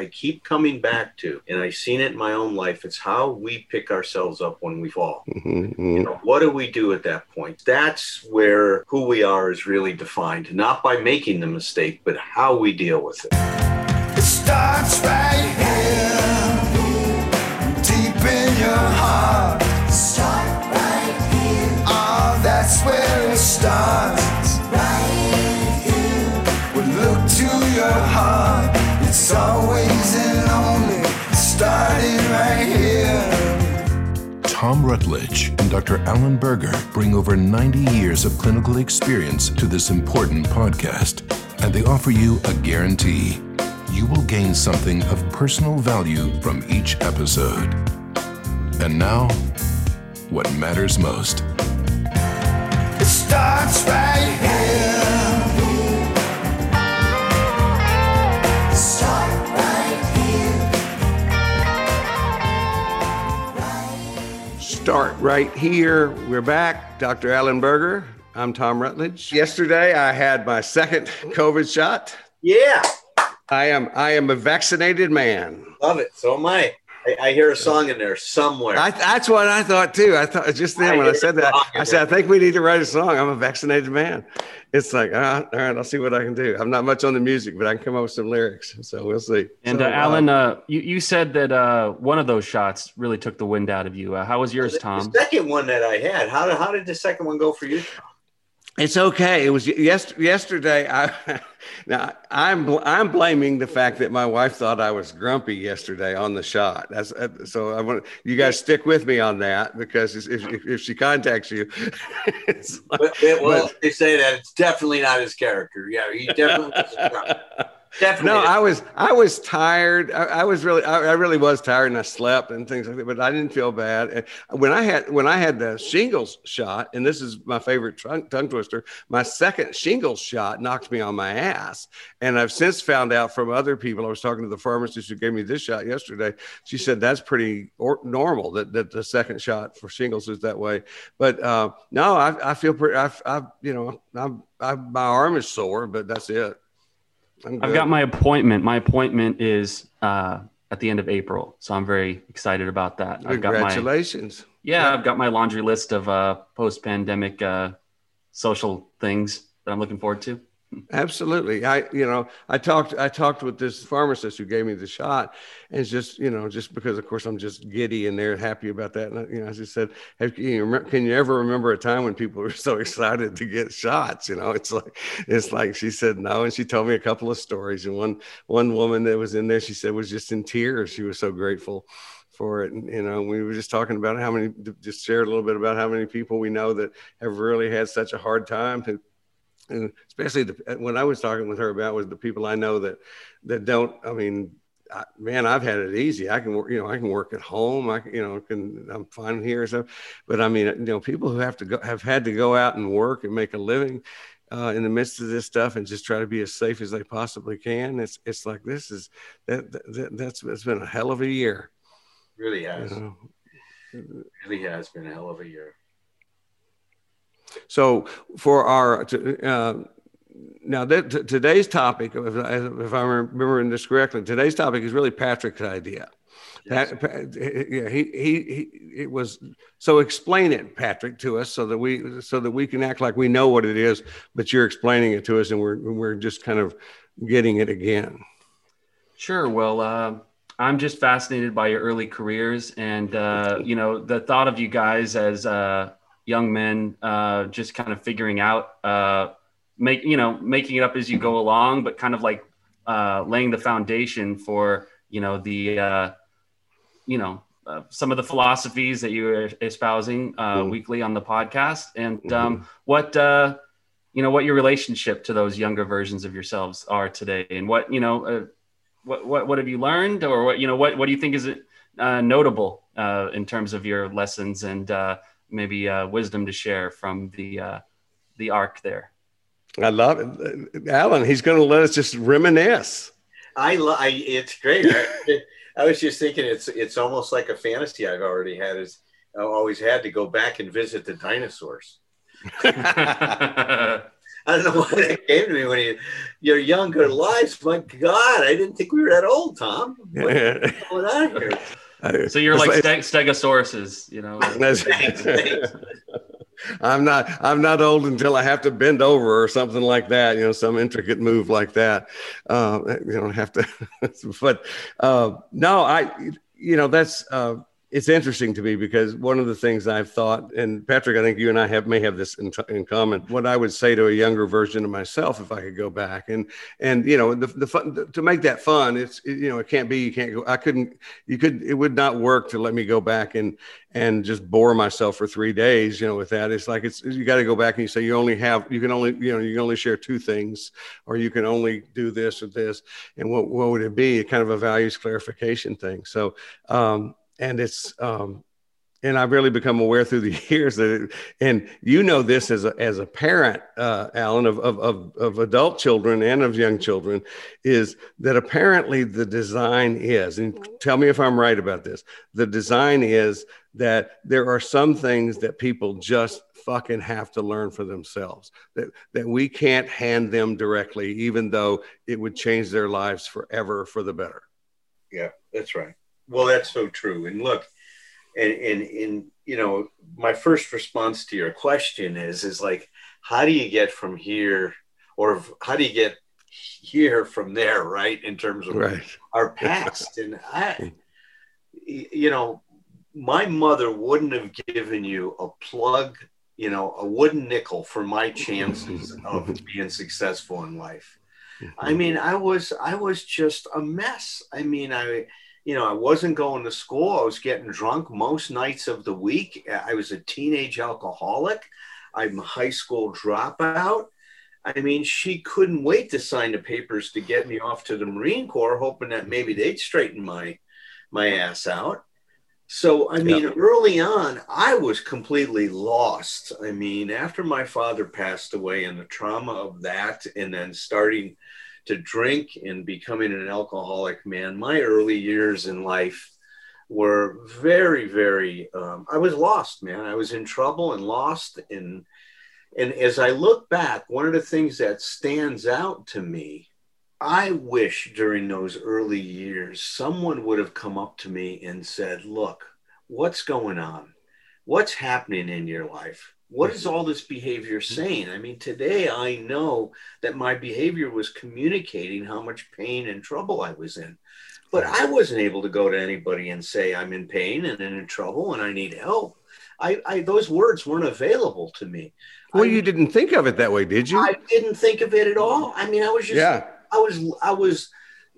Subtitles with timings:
[0.00, 2.86] I keep coming back to, and I've seen it in my own life.
[2.86, 5.24] It's how we pick ourselves up when we fall.
[5.28, 5.96] Mm-hmm.
[5.96, 7.62] You know, what do we do at that point?
[7.66, 12.56] That's where who we are is really defined, not by making the mistake, but how
[12.56, 13.34] we deal with it.
[14.16, 15.19] It starts right
[34.60, 36.00] Tom Rutledge and Dr.
[36.00, 41.22] Alan Berger bring over 90 years of clinical experience to this important podcast,
[41.64, 43.40] and they offer you a guarantee.
[43.90, 47.72] You will gain something of personal value from each episode.
[48.82, 49.28] And now,
[50.28, 51.42] what matters most.
[53.00, 54.99] It starts right here.
[64.90, 66.10] Start right here.
[66.28, 66.98] We're back.
[66.98, 67.30] Dr.
[67.30, 68.04] Alan Berger.
[68.34, 69.32] I'm Tom Rutledge.
[69.32, 72.16] Yesterday, I had my second COVID shot.
[72.42, 72.82] Yeah,
[73.50, 75.64] I am I am a vaccinated man.
[75.80, 76.08] love it.
[76.16, 76.74] So am I.
[77.18, 78.78] I, I hear a song in there somewhere.
[78.78, 80.16] I, that's what I thought too.
[80.16, 82.60] I thought just then when I said that, I said, I think we need to
[82.60, 83.10] write a song.
[83.10, 84.24] I'm a vaccinated man.
[84.72, 86.56] It's like, uh, all right, I'll see what I can do.
[86.58, 88.76] I'm not much on the music, but I can come up with some lyrics.
[88.82, 89.48] So we'll see.
[89.64, 93.18] And So, uh, Alan, uh, you, you said that uh, one of those shots really
[93.18, 94.14] took the wind out of you.
[94.14, 95.10] Uh, how was yours, the, Tom?
[95.10, 97.66] the second one that I had, how did, how did the second one go for
[97.66, 97.82] you?
[98.78, 99.44] It's okay.
[99.44, 100.88] It was yes, yesterday.
[100.88, 101.12] I
[101.86, 106.34] now I'm I'm blaming the fact that my wife thought I was grumpy yesterday on
[106.34, 106.86] the shot.
[106.88, 107.70] That's uh, so.
[107.70, 111.50] I want you guys stick with me on that because if if, if she contacts
[111.50, 111.68] you,
[112.48, 115.88] it's like, but- well, but- they say that it's definitely not his character.
[115.90, 116.82] Yeah, he definitely.
[117.98, 118.40] definitely.
[118.40, 120.12] no, I was I was tired.
[120.12, 122.96] I, I was really I, I really was tired, and I slept and things like
[122.96, 123.06] that.
[123.06, 124.10] But I didn't feel bad.
[124.10, 128.00] And When I had when I had the shingles shot, and this is my favorite
[128.00, 128.84] tongue, tongue twister.
[129.08, 131.88] My second shingles shot knocked me on my ass,
[132.20, 134.06] and I've since found out from other people.
[134.06, 136.34] I was talking to the pharmacist who gave me this shot yesterday.
[136.64, 140.58] She said that's pretty or, normal that that the second shot for shingles is that
[140.58, 140.82] way.
[141.18, 142.96] But uh, no, I, I feel pretty.
[142.96, 146.56] I, I you know I'm, I, my arm is sore, but that's it.
[147.44, 148.64] I've got my appointment.
[148.64, 150.40] My appointment is uh,
[150.70, 153.22] at the end of April, so I'm very excited about that.
[153.26, 154.44] I've got my Congratulations.
[154.62, 157.72] yeah, I've got my laundry list of uh, post-pandemic uh,
[158.32, 160.40] social things that I'm looking forward to.
[160.92, 161.64] Absolutely.
[161.64, 165.34] I, you know, I talked, I talked with this pharmacist who gave me the shot
[165.70, 168.68] and it's just, you know, just because of course I'm just giddy and they're happy
[168.68, 169.10] about that.
[169.10, 171.78] And, I, you know, I just said, have, can, you can you ever remember a
[171.78, 174.28] time when people were so excited to get shots?
[174.28, 176.44] You know, it's like, it's like, she said no.
[176.44, 179.48] And she told me a couple of stories and one, one woman that was in
[179.48, 180.90] there, she said was just in tears.
[180.90, 181.84] She was so grateful
[182.30, 182.72] for it.
[182.72, 184.50] And, you know, we were just talking about how many,
[184.80, 187.88] just shared a little bit about how many people we know that have really had
[187.88, 189.00] such a hard time to,
[189.70, 192.78] and especially the, when I was talking with her about was the people I know
[192.80, 192.98] that
[193.44, 193.94] that don't.
[194.04, 194.52] I mean,
[194.92, 196.28] I, man, I've had it easy.
[196.28, 197.88] I can work, you know, I can work at home.
[197.88, 199.86] I you know, can I'm fine here and stuff.
[200.26, 202.76] But I mean, you know, people who have to go have had to go out
[202.76, 204.02] and work and make a living
[204.52, 206.90] uh, in the midst of this stuff and just try to be as safe as
[206.90, 208.00] they possibly can.
[208.00, 209.10] It's it's like this is
[209.46, 211.70] that, that that's it's been a hell of a year.
[212.36, 212.90] really You has.
[212.90, 213.16] know?
[213.92, 215.74] Really has been a hell of a year.
[217.68, 218.06] So
[218.36, 219.74] for our to, uh,
[220.64, 225.10] now that t- today's topic, if, if I'm remembering this correctly, today's topic is really
[225.10, 226.08] Patrick's idea.
[226.64, 226.92] Yes.
[227.00, 228.70] Pat- yeah, he, he he
[229.02, 229.38] it was
[229.78, 233.16] so explain it, Patrick, to us so that we so that we can act like
[233.16, 234.02] we know what it is,
[234.34, 236.74] but you're explaining it to us, and we're we're just kind of
[237.26, 238.18] getting it again.
[239.16, 239.48] Sure.
[239.48, 240.14] Well, uh,
[240.58, 244.68] I'm just fascinated by your early careers, and uh, you know the thought of you
[244.68, 245.92] guys as uh,
[246.34, 249.24] young men, uh, just kind of figuring out, uh,
[249.76, 252.40] make you know, making it up as you go along, but kind of like
[252.86, 256.06] uh, laying the foundation for you know the uh,
[257.06, 260.70] you know uh, some of the philosophies that you are espousing uh, Mhm.
[260.74, 262.52] weekly on the podcast, and um,
[262.84, 263.16] what.
[263.16, 263.56] Uh,
[264.12, 267.92] you know what your relationship to those younger versions of yourselves are today, and what
[267.94, 268.44] you know uh,
[269.04, 271.34] what, what what have you learned or what you know what what do you think
[271.36, 271.46] is
[272.06, 275.14] uh, notable uh, in terms of your lessons and uh,
[275.50, 277.78] maybe uh, wisdom to share from the uh,
[278.36, 279.12] the arc there
[279.78, 281.24] I love it, Alan.
[281.24, 283.12] He's going to let us just reminisce.
[283.56, 284.86] I, lo- I it's great.
[284.88, 285.40] I,
[285.76, 288.98] I was just thinking it's it's almost like a fantasy I've already had is
[289.38, 291.98] I always had to go back and visit the dinosaurs.
[292.64, 294.02] I
[294.46, 295.98] don't know why that came to me when you
[296.40, 297.62] your younger lives.
[297.62, 299.96] My God, I didn't think we were that old, Tom.
[300.12, 301.58] What's going on here?
[302.28, 304.40] So you're like ste- stegosauruses, you know.
[306.80, 310.36] I'm not I'm not old until I have to bend over or something like that,
[310.36, 312.08] you know, some intricate move like that.
[312.48, 313.66] Uh, you don't have to,
[314.40, 314.66] but
[315.00, 316.10] uh, no, I,
[316.56, 317.56] you know, that's uh,
[317.90, 321.38] it's interesting to me because one of the things I've thought, and Patrick, I think
[321.38, 323.22] you and I have may have this in, in common.
[323.22, 326.28] What I would say to a younger version of myself if I could go back,
[326.28, 326.48] and
[326.78, 329.66] and you know, the the fun to make that fun, it's it, you know, it
[329.66, 330.44] can't be, you can't go.
[330.46, 330.96] I couldn't,
[331.26, 333.58] you could, it would not work to let me go back and
[333.92, 336.52] and just bore myself for three days, you know, with that.
[336.52, 338.80] It's like it's you got to go back and you say you only have you
[338.80, 340.70] can only you know you can only share two things,
[341.06, 342.82] or you can only do this or this,
[343.16, 344.22] and what what would it be?
[344.22, 346.04] Kind of a values clarification thing.
[346.04, 346.36] So.
[346.68, 348.44] um and it's um
[349.02, 352.64] and I've really become aware through the years that, it, and you know this as
[352.64, 356.78] a as a parent, uh, Alan, of, of of of adult children and of young
[356.78, 357.22] children,
[357.64, 362.04] is that apparently the design is, and tell me if I'm right about this.
[362.34, 367.70] The design is that there are some things that people just fucking have to learn
[367.70, 372.88] for themselves that that we can't hand them directly, even though it would change their
[372.88, 374.42] lives forever for the better.
[375.10, 375.94] Yeah, that's right.
[376.30, 377.26] Well, that's so true.
[377.26, 377.66] And look,
[378.36, 382.88] and and and you know, my first response to your question is is like,
[383.20, 384.74] how do you get from here,
[385.16, 386.16] or how do you get
[386.80, 388.22] here from there, right?
[388.24, 389.02] In terms of Right.
[389.32, 390.92] our past, and I, mm.
[391.86, 392.62] y- you know,
[393.12, 396.16] my mother wouldn't have given you a plug,
[396.56, 401.18] you know, a wooden nickel for my chances of being successful in life.
[401.78, 401.98] I mm-hmm.
[401.98, 404.42] mean, I was I was just a mess.
[404.52, 405.26] I mean, I
[405.64, 407.18] you know, I wasn't going to school.
[407.18, 409.68] I was getting drunk most nights of the week.
[409.70, 411.62] I was a teenage alcoholic.
[412.14, 414.06] I'm a high school dropout.
[414.64, 418.06] I mean, she couldn't wait to sign the papers to get me off to the
[418.06, 420.58] Marine Corps, hoping that maybe they'd straighten my
[421.10, 422.04] my ass out.
[422.72, 426.52] So, I mean, early on, I was completely lost.
[426.62, 431.36] I mean, after my father passed away and the trauma of that, and then starting
[431.86, 436.30] to drink and becoming an alcoholic man, my early years in life
[436.88, 440.00] were very, very, um, I was lost, man.
[440.00, 441.60] I was in trouble and lost.
[441.70, 442.04] And,
[442.76, 446.70] and as I look back, one of the things that stands out to me
[447.22, 452.24] I wish during those early years someone would have come up to me and said,
[452.24, 452.64] Look,
[453.08, 454.14] what's going on?
[454.64, 456.34] What's happening in your life?
[456.50, 458.28] What is all this behavior saying?
[458.28, 463.62] I mean, today I know that my behavior was communicating how much pain and trouble
[463.62, 464.18] I was in.
[464.72, 468.06] But I wasn't able to go to anybody and say, I'm in pain and in
[468.06, 469.36] trouble and I need help.
[469.78, 472.12] I, I those words weren't available to me.
[472.52, 474.18] Well, I- you didn't think of it that way, did you?
[474.18, 475.72] I didn't think of it at all.
[475.76, 476.66] I mean, I was just yeah.
[476.92, 477.88] I was I was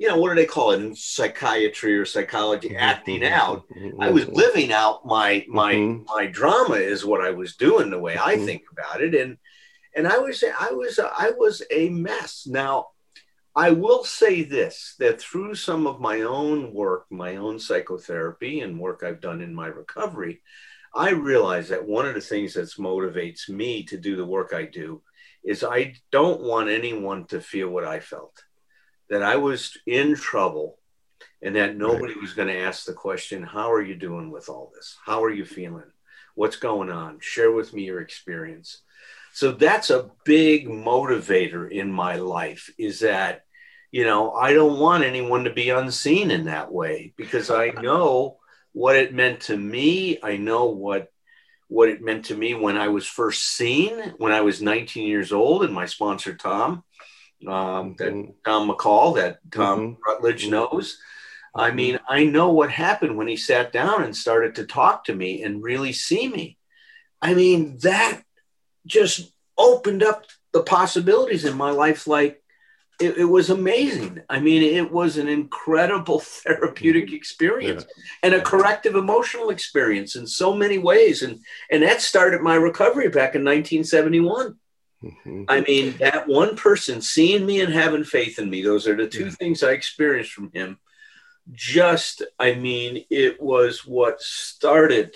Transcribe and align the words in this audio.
you 0.02 0.08
know 0.08 0.16
what 0.16 0.30
do 0.30 0.34
they 0.34 0.46
call 0.46 0.72
it 0.72 0.80
in 0.80 0.96
psychiatry 0.96 1.96
or 1.96 2.04
psychology? 2.04 2.70
Mm-hmm, 2.70 2.78
Acting 2.78 3.20
mm-hmm, 3.20 3.34
out. 3.34 3.68
Mm-hmm, 3.68 4.02
I 4.02 4.10
was 4.10 4.26
living 4.26 4.72
out 4.72 5.06
my 5.06 5.46
my 5.48 5.74
Mhm. 5.74 6.04
my 6.06 6.26
drama 6.26 6.74
is 6.74 7.04
what 7.04 7.20
I 7.20 7.30
was 7.30 7.54
doing 7.54 7.88
the 7.88 8.00
way 8.00 8.18
I 8.18 8.36
think 8.36 8.62
about 8.72 9.00
it. 9.00 9.14
And 9.14 9.38
and 9.94 10.08
I 10.08 10.18
was 10.18 10.42
I 10.42 10.72
was 10.72 10.98
I 10.98 11.30
was 11.36 11.62
a 11.70 11.88
mess. 11.88 12.48
Now 12.48 12.88
I 13.54 13.70
will 13.70 14.02
say 14.02 14.42
this 14.42 14.96
that 14.98 15.20
through 15.20 15.54
some 15.54 15.86
of 15.86 16.00
my 16.00 16.22
own 16.22 16.74
work 16.74 17.06
my 17.10 17.36
own 17.36 17.60
psychotherapy 17.60 18.58
and 18.60 18.80
work 18.80 19.04
I've 19.04 19.20
done 19.20 19.40
in 19.40 19.54
my 19.54 19.68
recovery 19.68 20.42
I 20.94 21.10
realize 21.10 21.68
that 21.68 21.86
one 21.86 22.06
of 22.06 22.14
the 22.14 22.20
things 22.20 22.54
that 22.54 22.68
motivates 22.76 23.48
me 23.48 23.84
to 23.84 23.96
do 23.96 24.16
the 24.16 24.26
work 24.26 24.52
I 24.52 24.64
do 24.64 25.02
is 25.44 25.62
I 25.64 25.94
don't 26.10 26.40
want 26.42 26.68
anyone 26.70 27.26
to 27.26 27.40
feel 27.40 27.68
what 27.68 27.84
I 27.84 28.00
felt 28.00 28.42
that 29.12 29.22
I 29.22 29.36
was 29.36 29.76
in 29.86 30.14
trouble 30.14 30.78
and 31.42 31.54
that 31.56 31.76
nobody 31.76 32.14
was 32.18 32.32
going 32.32 32.48
to 32.48 32.58
ask 32.58 32.86
the 32.86 32.94
question, 32.94 33.42
How 33.42 33.70
are 33.70 33.82
you 33.82 33.94
doing 33.94 34.30
with 34.30 34.48
all 34.48 34.72
this? 34.74 34.96
How 35.04 35.22
are 35.22 35.30
you 35.30 35.44
feeling? 35.44 35.92
What's 36.34 36.56
going 36.56 36.90
on? 36.90 37.18
Share 37.20 37.52
with 37.52 37.74
me 37.74 37.84
your 37.84 38.00
experience. 38.00 38.80
So 39.34 39.52
that's 39.52 39.90
a 39.90 40.10
big 40.24 40.66
motivator 40.66 41.70
in 41.70 41.92
my 41.92 42.16
life 42.16 42.70
is 42.78 43.00
that, 43.00 43.42
you 43.90 44.04
know, 44.04 44.32
I 44.32 44.54
don't 44.54 44.80
want 44.80 45.04
anyone 45.04 45.44
to 45.44 45.52
be 45.52 45.68
unseen 45.68 46.30
in 46.30 46.44
that 46.46 46.72
way 46.72 47.12
because 47.18 47.50
I 47.50 47.68
know 47.82 48.38
what 48.72 48.96
it 48.96 49.12
meant 49.12 49.40
to 49.42 49.56
me. 49.58 50.20
I 50.22 50.38
know 50.38 50.70
what 50.70 51.12
what 51.68 51.88
it 51.88 52.02
meant 52.02 52.26
to 52.26 52.34
me 52.34 52.54
when 52.54 52.76
I 52.76 52.88
was 52.88 53.06
first 53.06 53.44
seen 53.44 54.14
when 54.18 54.32
I 54.32 54.42
was 54.42 54.60
19 54.60 55.06
years 55.06 55.32
old 55.32 55.64
and 55.64 55.72
my 55.72 55.86
sponsor 55.86 56.34
Tom, 56.34 56.84
um, 57.46 57.94
that. 57.98 58.34
Tom 58.44 58.68
McCall, 58.70 59.16
that 59.16 59.38
Tom 59.50 59.80
Mhm. 59.80 59.96
Rutledge 60.06 60.48
knows. 60.48 60.98
I 61.54 61.70
mean, 61.70 61.98
I 62.08 62.24
know 62.24 62.50
what 62.50 62.70
happened 62.70 63.16
when 63.16 63.28
he 63.28 63.36
sat 63.36 63.72
down 63.72 64.02
and 64.02 64.16
started 64.16 64.54
to 64.54 64.66
talk 64.66 65.04
to 65.04 65.14
me 65.14 65.42
and 65.42 65.62
really 65.62 65.92
see 65.92 66.28
me. 66.28 66.56
I 67.20 67.34
mean, 67.34 67.78
that 67.82 68.22
just 68.86 69.32
opened 69.58 70.02
up 70.02 70.24
the 70.52 70.62
possibilities 70.62 71.44
in 71.44 71.56
my 71.56 71.70
life 71.70 72.06
like 72.06 72.42
it, 73.00 73.16
it 73.18 73.24
was 73.24 73.50
amazing. 73.50 74.20
I 74.28 74.38
mean, 74.38 74.62
it 74.62 74.90
was 74.92 75.16
an 75.16 75.28
incredible 75.28 76.20
therapeutic 76.44 77.12
experience 77.12 77.84
and 78.22 78.34
a 78.34 78.40
corrective 78.40 78.94
emotional 78.94 79.50
experience 79.50 80.14
in 80.14 80.26
so 80.26 80.54
many 80.54 80.78
ways. 80.78 81.22
And 81.22 81.40
and 81.70 81.82
that 81.82 82.00
started 82.00 82.40
my 82.42 82.54
recovery 82.54 83.08
back 83.08 83.34
in 83.34 83.44
1971. 83.44 84.56
Mhm. 85.02 85.44
I 85.48 85.60
mean, 85.62 85.96
that 85.98 86.28
one 86.28 86.56
person 86.56 87.00
seeing 87.02 87.44
me 87.44 87.60
and 87.60 87.72
having 87.72 88.04
faith 88.04 88.38
in 88.38 88.48
me, 88.48 88.62
those 88.62 88.86
are 88.86 88.96
the 88.96 89.08
two 89.08 89.24
Yeah. 89.24 89.30
things 89.30 89.62
I 89.62 89.72
experienced 89.72 90.32
from 90.32 90.50
him. 90.52 90.78
Just, 91.52 92.22
I 92.38 92.54
mean, 92.54 93.04
it 93.10 93.40
was 93.40 93.84
what 93.84 94.20
started 94.22 95.14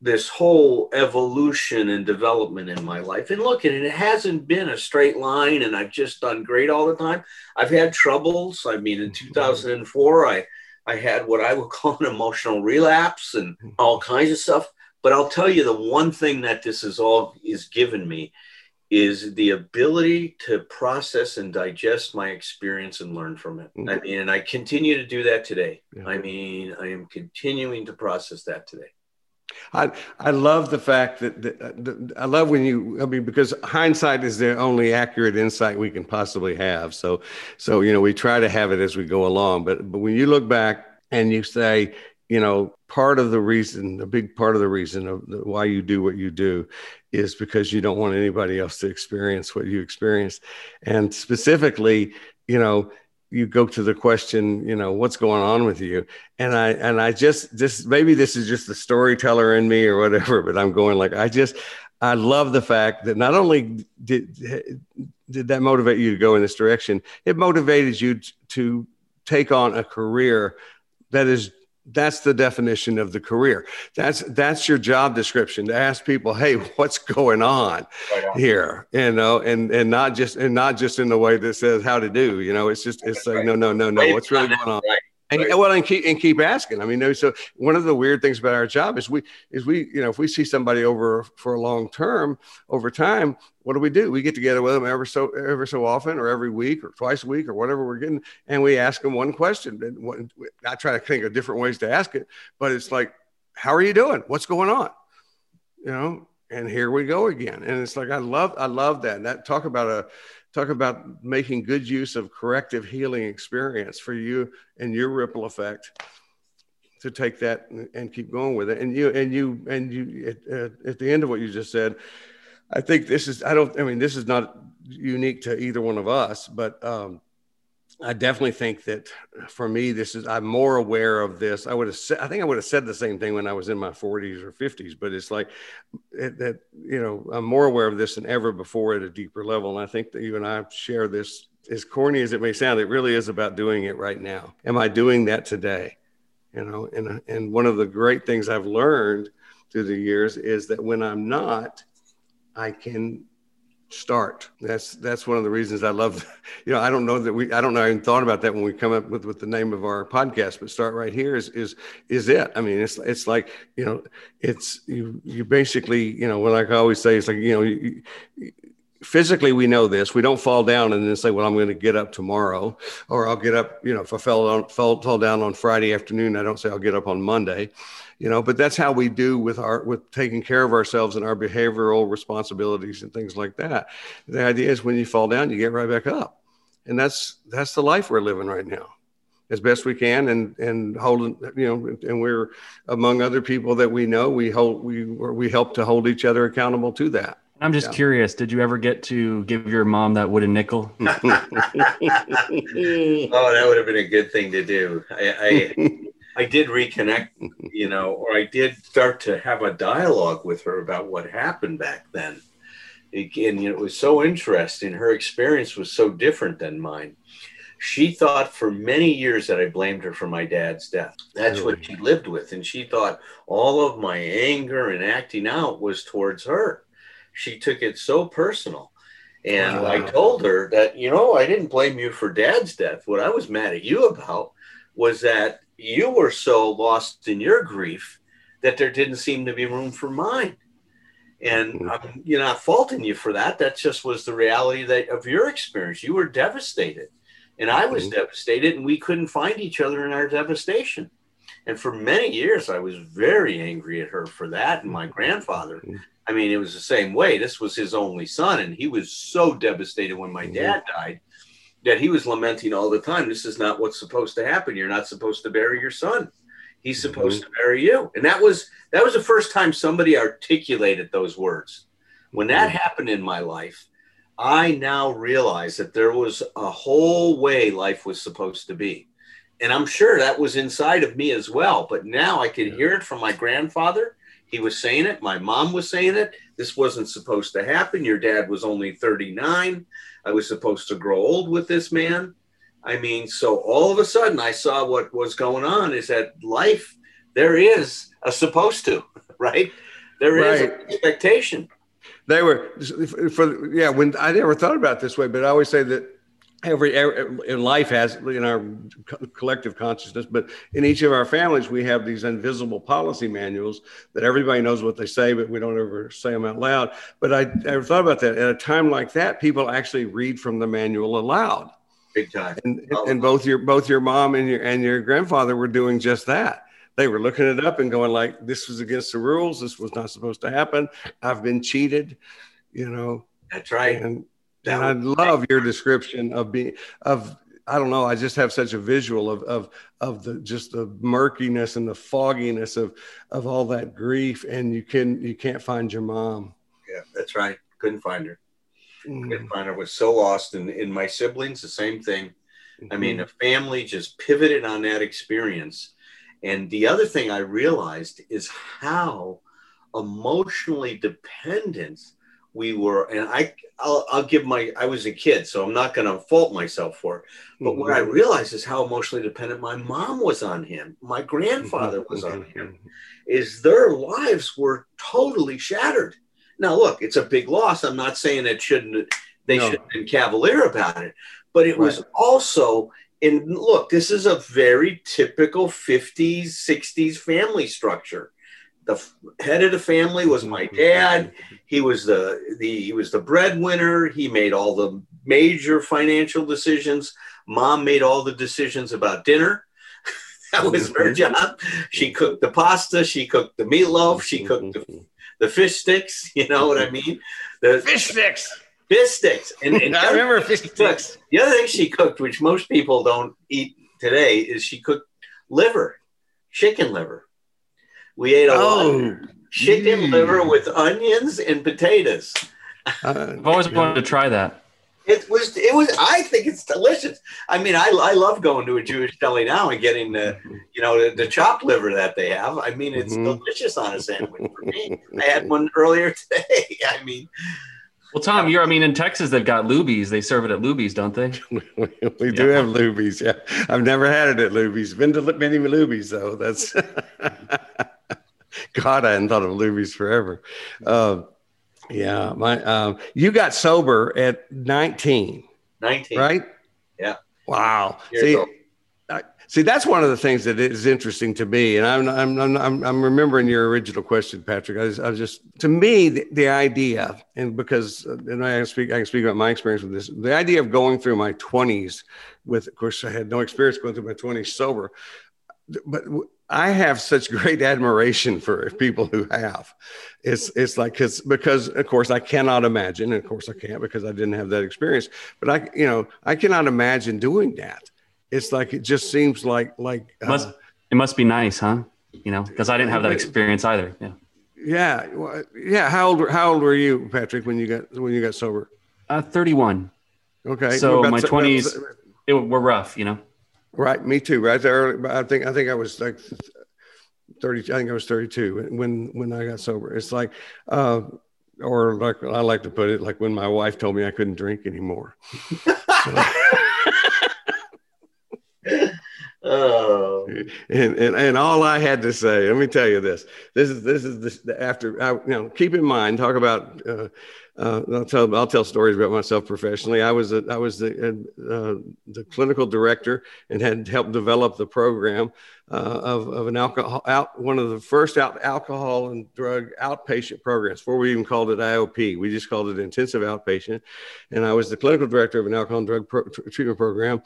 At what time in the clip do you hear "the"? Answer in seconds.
6.86-6.94, 15.64-15.72, 19.34-19.50, 30.70-30.78, 34.38-34.56, 43.30-43.40, 44.60-44.68, 53.82-53.94, 58.66-58.74, 62.52-62.62, 72.20-72.34, 73.12-73.20, 81.08-81.18, 87.84-87.94, 120.98-121.10, 132.86-132.94, 147.76-147.86, 149.84-149.96, 155.44-155.50, 159.38-159.46, 184.26-184.44, 187.74-187.82, 244.24-244.34, 256.74-256.80, 262.90-263.00, 269.14-269.22, 320.58-320.66, 329.12-329.18, 340.24-340.40, 340.72-340.86, 341.86-341.94, 351.60-351.68, 353.16-353.26, 356.70-356.86, 388.88-389.06, 389.70-389.78, 392.06-392.56, 392.58-392.80, 393.12-393.20, 394.74-395.02, 398.24-398.32, 402.40-402.50, 403.58-403.64, 404.72-404.80, 405.38-405.48, 407.60-407.80, 411.30-411.40, 430.12-430.36, 431.02-431.14, 431.14-431.26, 460.10-460.18, 466.10-466.26, 466.32-466.48, 470.14-470.34, 524.40-524.60, 530.78-531.26, 532.06-532.24, 534.56-534.66, 537.70-537.80, 544.70-544.76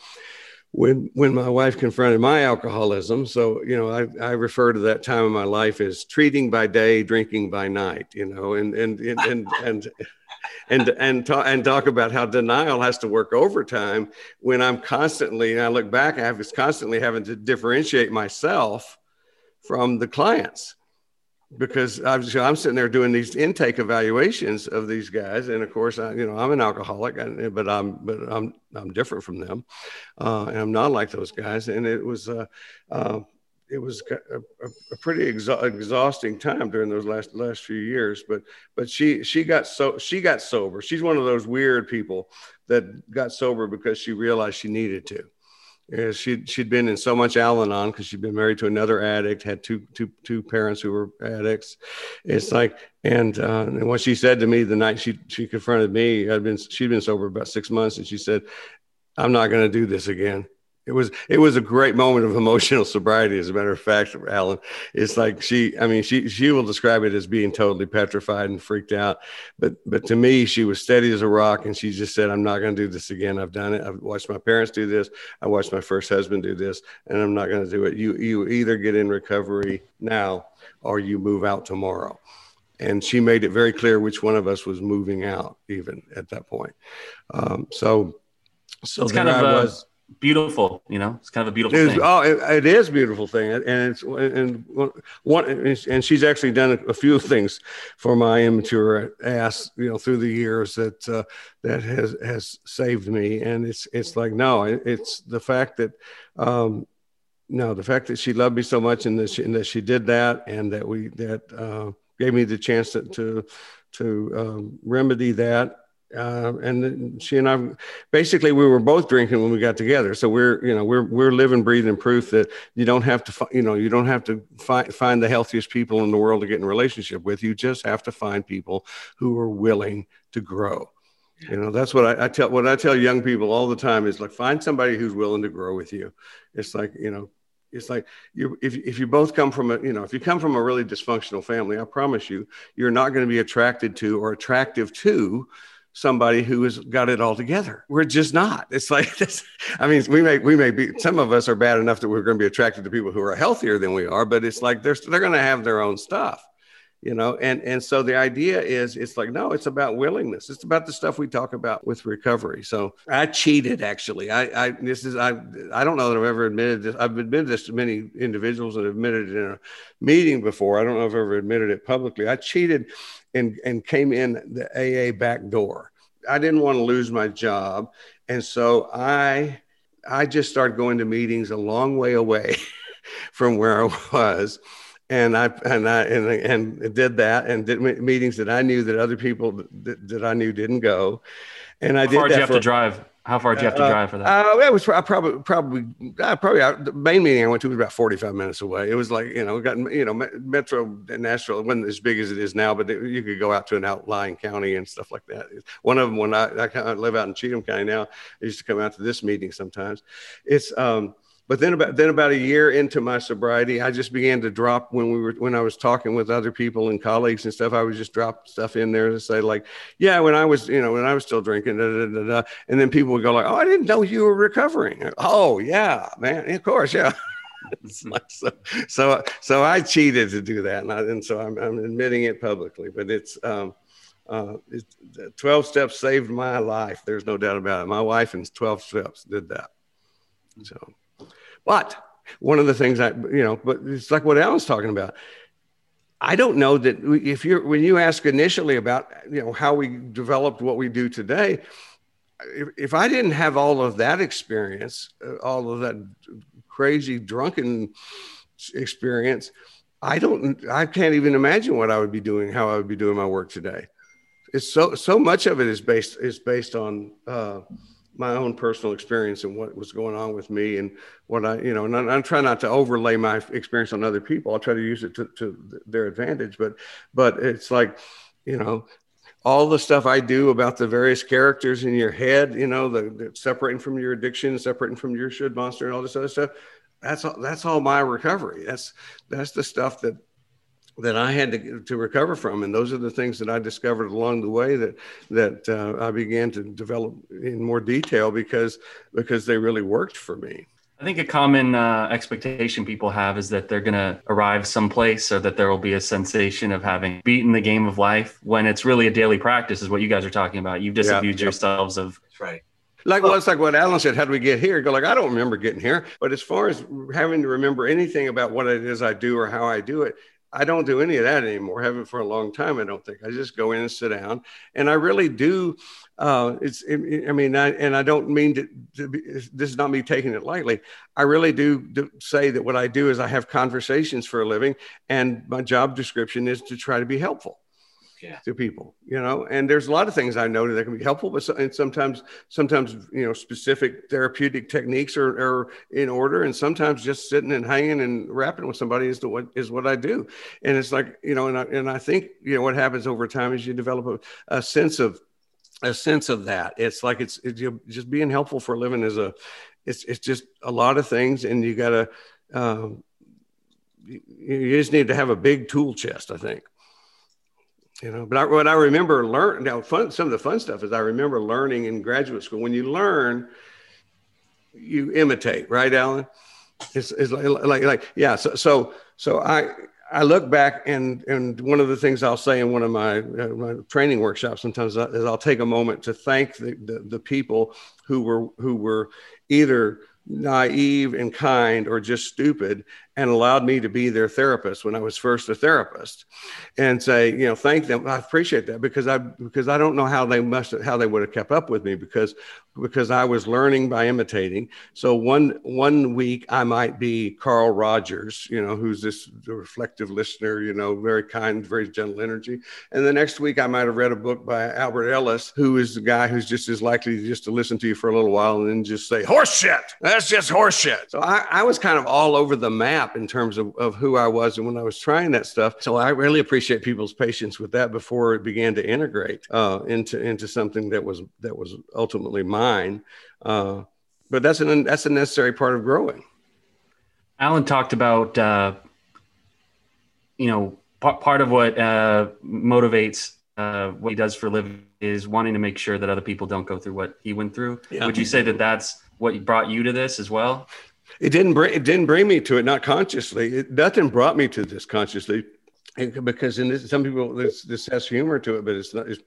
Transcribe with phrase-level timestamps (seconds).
[0.70, 5.02] when when my wife confronted my alcoholism so you know I, I refer to that
[5.02, 8.98] time of my life as treating by day drinking by night you know and and
[8.98, 10.08] and and and and
[10.68, 14.10] and, ta- and talk about how denial has to work overtime
[14.40, 18.98] when i'm constantly and i look back i was constantly having to differentiate myself
[19.66, 20.74] from the clients
[21.58, 25.72] because I'm, so I'm sitting there doing these intake evaluations of these guys, and of
[25.72, 27.16] course, I, you know, I'm an alcoholic,
[27.52, 29.64] but I'm, but I'm, I'm different from them,
[30.18, 31.68] uh, and I'm not like those guys.
[31.68, 32.46] And it was, uh,
[32.90, 33.20] uh,
[33.72, 34.36] it was a,
[34.92, 38.22] a, pretty exa- exhausting time during those last last few years.
[38.28, 38.42] But,
[38.76, 40.82] but she, she got so she got sober.
[40.82, 42.28] She's one of those weird people
[42.68, 45.24] that got sober because she realized she needed to.
[45.88, 49.42] Yeah, she'd she'd been in so much Al-Anon because she'd been married to another addict,
[49.42, 51.76] had two two two parents who were addicts.
[52.24, 55.92] It's like, and uh, and what she said to me the night she she confronted
[55.92, 58.42] me, I'd been she'd been sober about six months, and she said,
[59.16, 60.46] I'm not going to do this again.
[60.84, 63.38] It was it was a great moment of emotional sobriety.
[63.38, 64.58] As a matter of fact, Alan,
[64.94, 65.78] it's like she.
[65.78, 69.18] I mean, she she will describe it as being totally petrified and freaked out.
[69.60, 72.42] But but to me, she was steady as a rock, and she just said, "I'm
[72.42, 73.38] not going to do this again.
[73.38, 73.82] I've done it.
[73.82, 75.08] I've watched my parents do this.
[75.40, 77.96] I watched my first husband do this, and I'm not going to do it.
[77.96, 80.46] You you either get in recovery now,
[80.80, 82.18] or you move out tomorrow."
[82.80, 86.28] And she made it very clear which one of us was moving out, even at
[86.30, 86.72] that point.
[87.32, 88.16] Um, so
[88.84, 89.86] so It's kind of I was.
[90.20, 92.00] Beautiful, you know, it's kind of a beautiful It is, thing.
[92.02, 94.64] oh, it, it is a beautiful thing, and it's and
[95.22, 95.44] one
[95.88, 97.60] and she's actually done a few things
[97.96, 101.22] for my immature ass, you know, through the years that uh,
[101.62, 103.42] that has has saved me.
[103.42, 105.92] And it's it's like no, it's the fact that
[106.36, 106.86] um,
[107.48, 109.80] no, the fact that she loved me so much and that she, and that she
[109.80, 113.44] did that, and that we that uh, gave me the chance to to,
[113.92, 115.76] to um, remedy that.
[116.16, 117.68] Uh, and she and I,
[118.10, 120.14] basically, we were both drinking when we got together.
[120.14, 123.62] So we're, you know, we're we're living, breathing proof that you don't have to, you
[123.62, 126.58] know, you don't have to find find the healthiest people in the world to get
[126.58, 127.42] in a relationship with.
[127.42, 130.90] You just have to find people who are willing to grow.
[131.48, 132.50] You know, that's what I, I tell.
[132.50, 135.48] What I tell young people all the time is like, find somebody who's willing to
[135.48, 136.12] grow with you.
[136.54, 137.30] It's like, you know,
[137.72, 140.38] it's like you if, if you both come from a you know if you come
[140.38, 142.46] from a really dysfunctional family i promise you
[142.76, 145.48] you're not going to be attracted to or attractive to
[145.92, 147.84] somebody who has got it all together.
[147.88, 148.66] We're just not.
[148.70, 149.44] It's like this
[149.78, 152.22] i mean we may we may be some of us are bad enough that we're
[152.22, 154.82] going to be attracted to people who are healthier than we are but it's like
[154.82, 156.44] they're they're going to have their own stuff
[157.02, 157.36] you know?
[157.36, 160.48] And and so the idea is it's like no it's about willingness.
[160.48, 162.62] It's about the stuff we talk about with recovery.
[162.62, 164.30] So i cheated actually.
[164.30, 165.30] I i this is i
[165.74, 166.96] i don't know that i've ever admitted this.
[166.96, 169.58] I've admitted this to many individuals and admitted it in a
[170.00, 170.78] meeting before.
[170.78, 172.28] I don't know if i've ever admitted it publicly.
[172.28, 172.86] I cheated
[173.34, 175.92] and and came in the aa back door
[176.28, 177.90] i didn't want to lose my job
[178.28, 179.60] and so i
[180.08, 182.56] i just started going to meetings a long way away
[183.32, 184.58] from where i was
[185.12, 186.26] and I and I and,
[186.80, 190.32] and did that and did meetings that I knew that other people that, that I
[190.32, 191.20] knew didn't go,
[191.82, 192.54] and I How far did you that have for.
[192.54, 193.04] to drive?
[193.24, 194.46] How far do you have to uh, drive for that?
[194.46, 195.84] Uh, it was pro- probably probably
[196.18, 198.90] uh, probably uh, the main meeting I went to was about forty five minutes away.
[198.90, 202.18] It was like you know got you know Me- Metro Nashville it wasn't as big
[202.18, 204.88] as it is now, but it, you could go out to an outlying county and
[204.88, 205.46] stuff like that.
[205.82, 208.06] One of them when I, I kind of live out in Cheatham County now, I
[208.44, 210.02] used to come out to this meeting sometimes.
[210.44, 211.14] It's um,
[211.52, 214.90] but then about then about a year into my sobriety, I just began to drop
[214.94, 217.74] when we were when I was talking with other people and colleagues and stuff.
[217.74, 219.66] I would just drop stuff in there to say like,
[219.98, 222.48] yeah, when I was you know when I was still drinking, da, da, da, da.
[222.68, 225.10] and then people would go like, oh, I didn't know you were recovering.
[225.18, 227.12] Oh yeah, man, of course, yeah.
[227.88, 228.50] So,
[228.88, 232.40] so so I cheated to do that, and, I, and so I'm, I'm admitting it
[232.40, 232.88] publicly.
[232.94, 233.74] But it's um,
[234.26, 237.02] uh, it, the 12 steps saved my life.
[237.06, 237.88] There's no doubt about it.
[237.88, 239.70] My wife and 12 steps did that.
[240.64, 240.76] So,
[241.64, 241.96] but
[242.40, 245.14] one of the things I, you know, but it's like what Alan's talking about.
[246.20, 249.88] I don't know that if you're, when you ask initially about, you know, how we
[249.88, 251.58] developed what we do today,
[252.40, 255.96] if, if I didn't have all of that experience, uh, all of that
[256.68, 257.92] crazy drunken
[258.74, 259.50] experience,
[260.00, 262.96] I don't, I can't even imagine what I would be doing, how I would be
[262.96, 263.86] doing my work today.
[264.54, 267.60] It's so, so much of it is based, is based on, uh,
[268.16, 270.90] my own personal experience and what was going on with me and
[271.26, 274.20] what I, you know, and I, I'm trying not to overlay my experience on other
[274.20, 274.52] people.
[274.52, 276.74] I'll try to use it to, to their advantage, but,
[277.14, 277.98] but it's like,
[278.44, 278.86] you know,
[279.44, 283.02] all the stuff I do about the various characters in your head, you know, the,
[283.02, 286.50] the separating from your addiction, separating from your should monster and all this other stuff.
[287.00, 288.64] That's all, that's all my recovery.
[288.64, 288.92] That's,
[289.28, 290.16] that's the stuff that,
[290.98, 292.62] that I had to, to recover from.
[292.62, 294.96] And those are the things that I discovered along the way that,
[295.30, 298.78] that uh, I began to develop in more detail because,
[299.14, 300.66] because they really worked for me.
[301.00, 305.32] I think a common uh, expectation people have is that they're going to arrive someplace
[305.32, 308.66] or that there will be a sensation of having beaten the game of life when
[308.66, 310.80] it's really a daily practice, is what you guys are talking about.
[310.80, 311.46] You've disabused yeah.
[311.46, 312.62] yourselves of That's right.
[313.04, 314.14] Like well, it's like what Alan said.
[314.14, 314.80] How do we get here?
[314.80, 316.06] Go like I don't remember getting here.
[316.20, 319.48] But as far as having to remember anything about what it is I do or
[319.48, 320.14] how I do it,
[320.52, 321.82] I don't do any of that anymore.
[321.82, 322.78] Haven't for a long time.
[322.78, 323.24] I don't think.
[323.24, 324.42] I just go in and sit down,
[324.74, 325.76] and I really do.
[326.18, 326.84] Uh, it's.
[326.88, 328.68] I mean, I, and I don't mean to.
[328.96, 330.80] to be, this is not me taking it lightly.
[331.16, 334.46] I really do, do say that what I do is I have conversations for a
[334.46, 334.76] living,
[335.08, 337.61] and my job description is to try to be helpful
[338.22, 338.38] Yeah.
[338.44, 341.02] to people, you know, and there's a lot of things I know that can be
[341.02, 346.44] helpful, but so, and sometimes, sometimes, you know, specific therapeutic techniques are, are in order.
[346.44, 349.88] And sometimes just sitting and hanging and rapping with somebody is the, what is what
[349.88, 350.28] I do.
[350.62, 353.26] And it's like, you know, and I, and I think, you know, what happens over
[353.26, 354.06] time is you develop
[354.48, 355.20] a, a sense of,
[355.82, 356.74] a sense of that.
[356.76, 359.34] It's like it's, it's just being helpful for a living is a,
[359.84, 362.08] it's it's just a lot of things, and you gotta,
[362.54, 363.02] um,
[364.06, 366.62] you just need to have a big tool chest, I think.
[368.02, 370.82] You know, but I, what I remember learn now, fun some of the fun stuff
[370.82, 372.60] is I remember learning in graduate school.
[372.60, 373.48] When you learn,
[374.74, 376.26] you imitate, right, Alan?
[376.94, 378.34] It's, it's like, like, like yeah.
[378.34, 379.68] So, so, so I,
[380.10, 383.18] I look back and and one of the things I'll say in one of my,
[383.18, 387.20] uh, my training workshops sometimes is I'll take a moment to thank the, the, the
[387.20, 387.74] people
[388.06, 389.10] who were who were
[389.48, 392.84] either naive and kind or just stupid
[393.16, 396.24] and allowed me to be their therapist when I was first a therapist
[396.78, 398.06] and say, you know, thank them.
[398.06, 401.22] I appreciate that because I because I don't know how they must how they would
[401.22, 402.34] have kept up with me because
[402.80, 404.68] because I was learning by imitating.
[404.94, 410.62] So one one week I might be Carl Rogers, you know, who's this reflective listener,
[410.62, 412.60] you know, very kind, very gentle energy.
[412.92, 415.94] And the next week I might have read a book by Albert Ellis, who is
[415.94, 418.56] the guy who's just as likely just to listen to you for a little while
[418.56, 419.82] and then just say, horse shit.
[420.00, 421.10] That's just horse shit.
[421.10, 424.16] So I, I was kind of all over the map in terms of, of who
[424.16, 425.76] I was and when I was trying that stuff.
[425.80, 430.20] So I really appreciate people's patience with that before it began to integrate uh, into
[430.20, 433.02] into something that was that was ultimately mine.
[433.42, 433.82] Uh,
[434.30, 436.24] but that's an that's a necessary part of growing.
[437.38, 438.74] Alan talked about, uh,
[440.38, 444.86] you know, p- part of what uh, motivates uh, what he does for a living
[445.00, 447.80] is wanting to make sure that other people don't go through what he went through.
[447.90, 448.06] Yeah.
[448.06, 450.68] Would you say that that's what brought you to this as well?
[451.20, 453.54] It didn't bring it didn't bring me to it, not consciously.
[453.54, 455.44] It, nothing brought me to this consciously.
[455.94, 459.08] Because in this, some people this, this has humor to it, but it's not.
[459.08, 459.20] It's,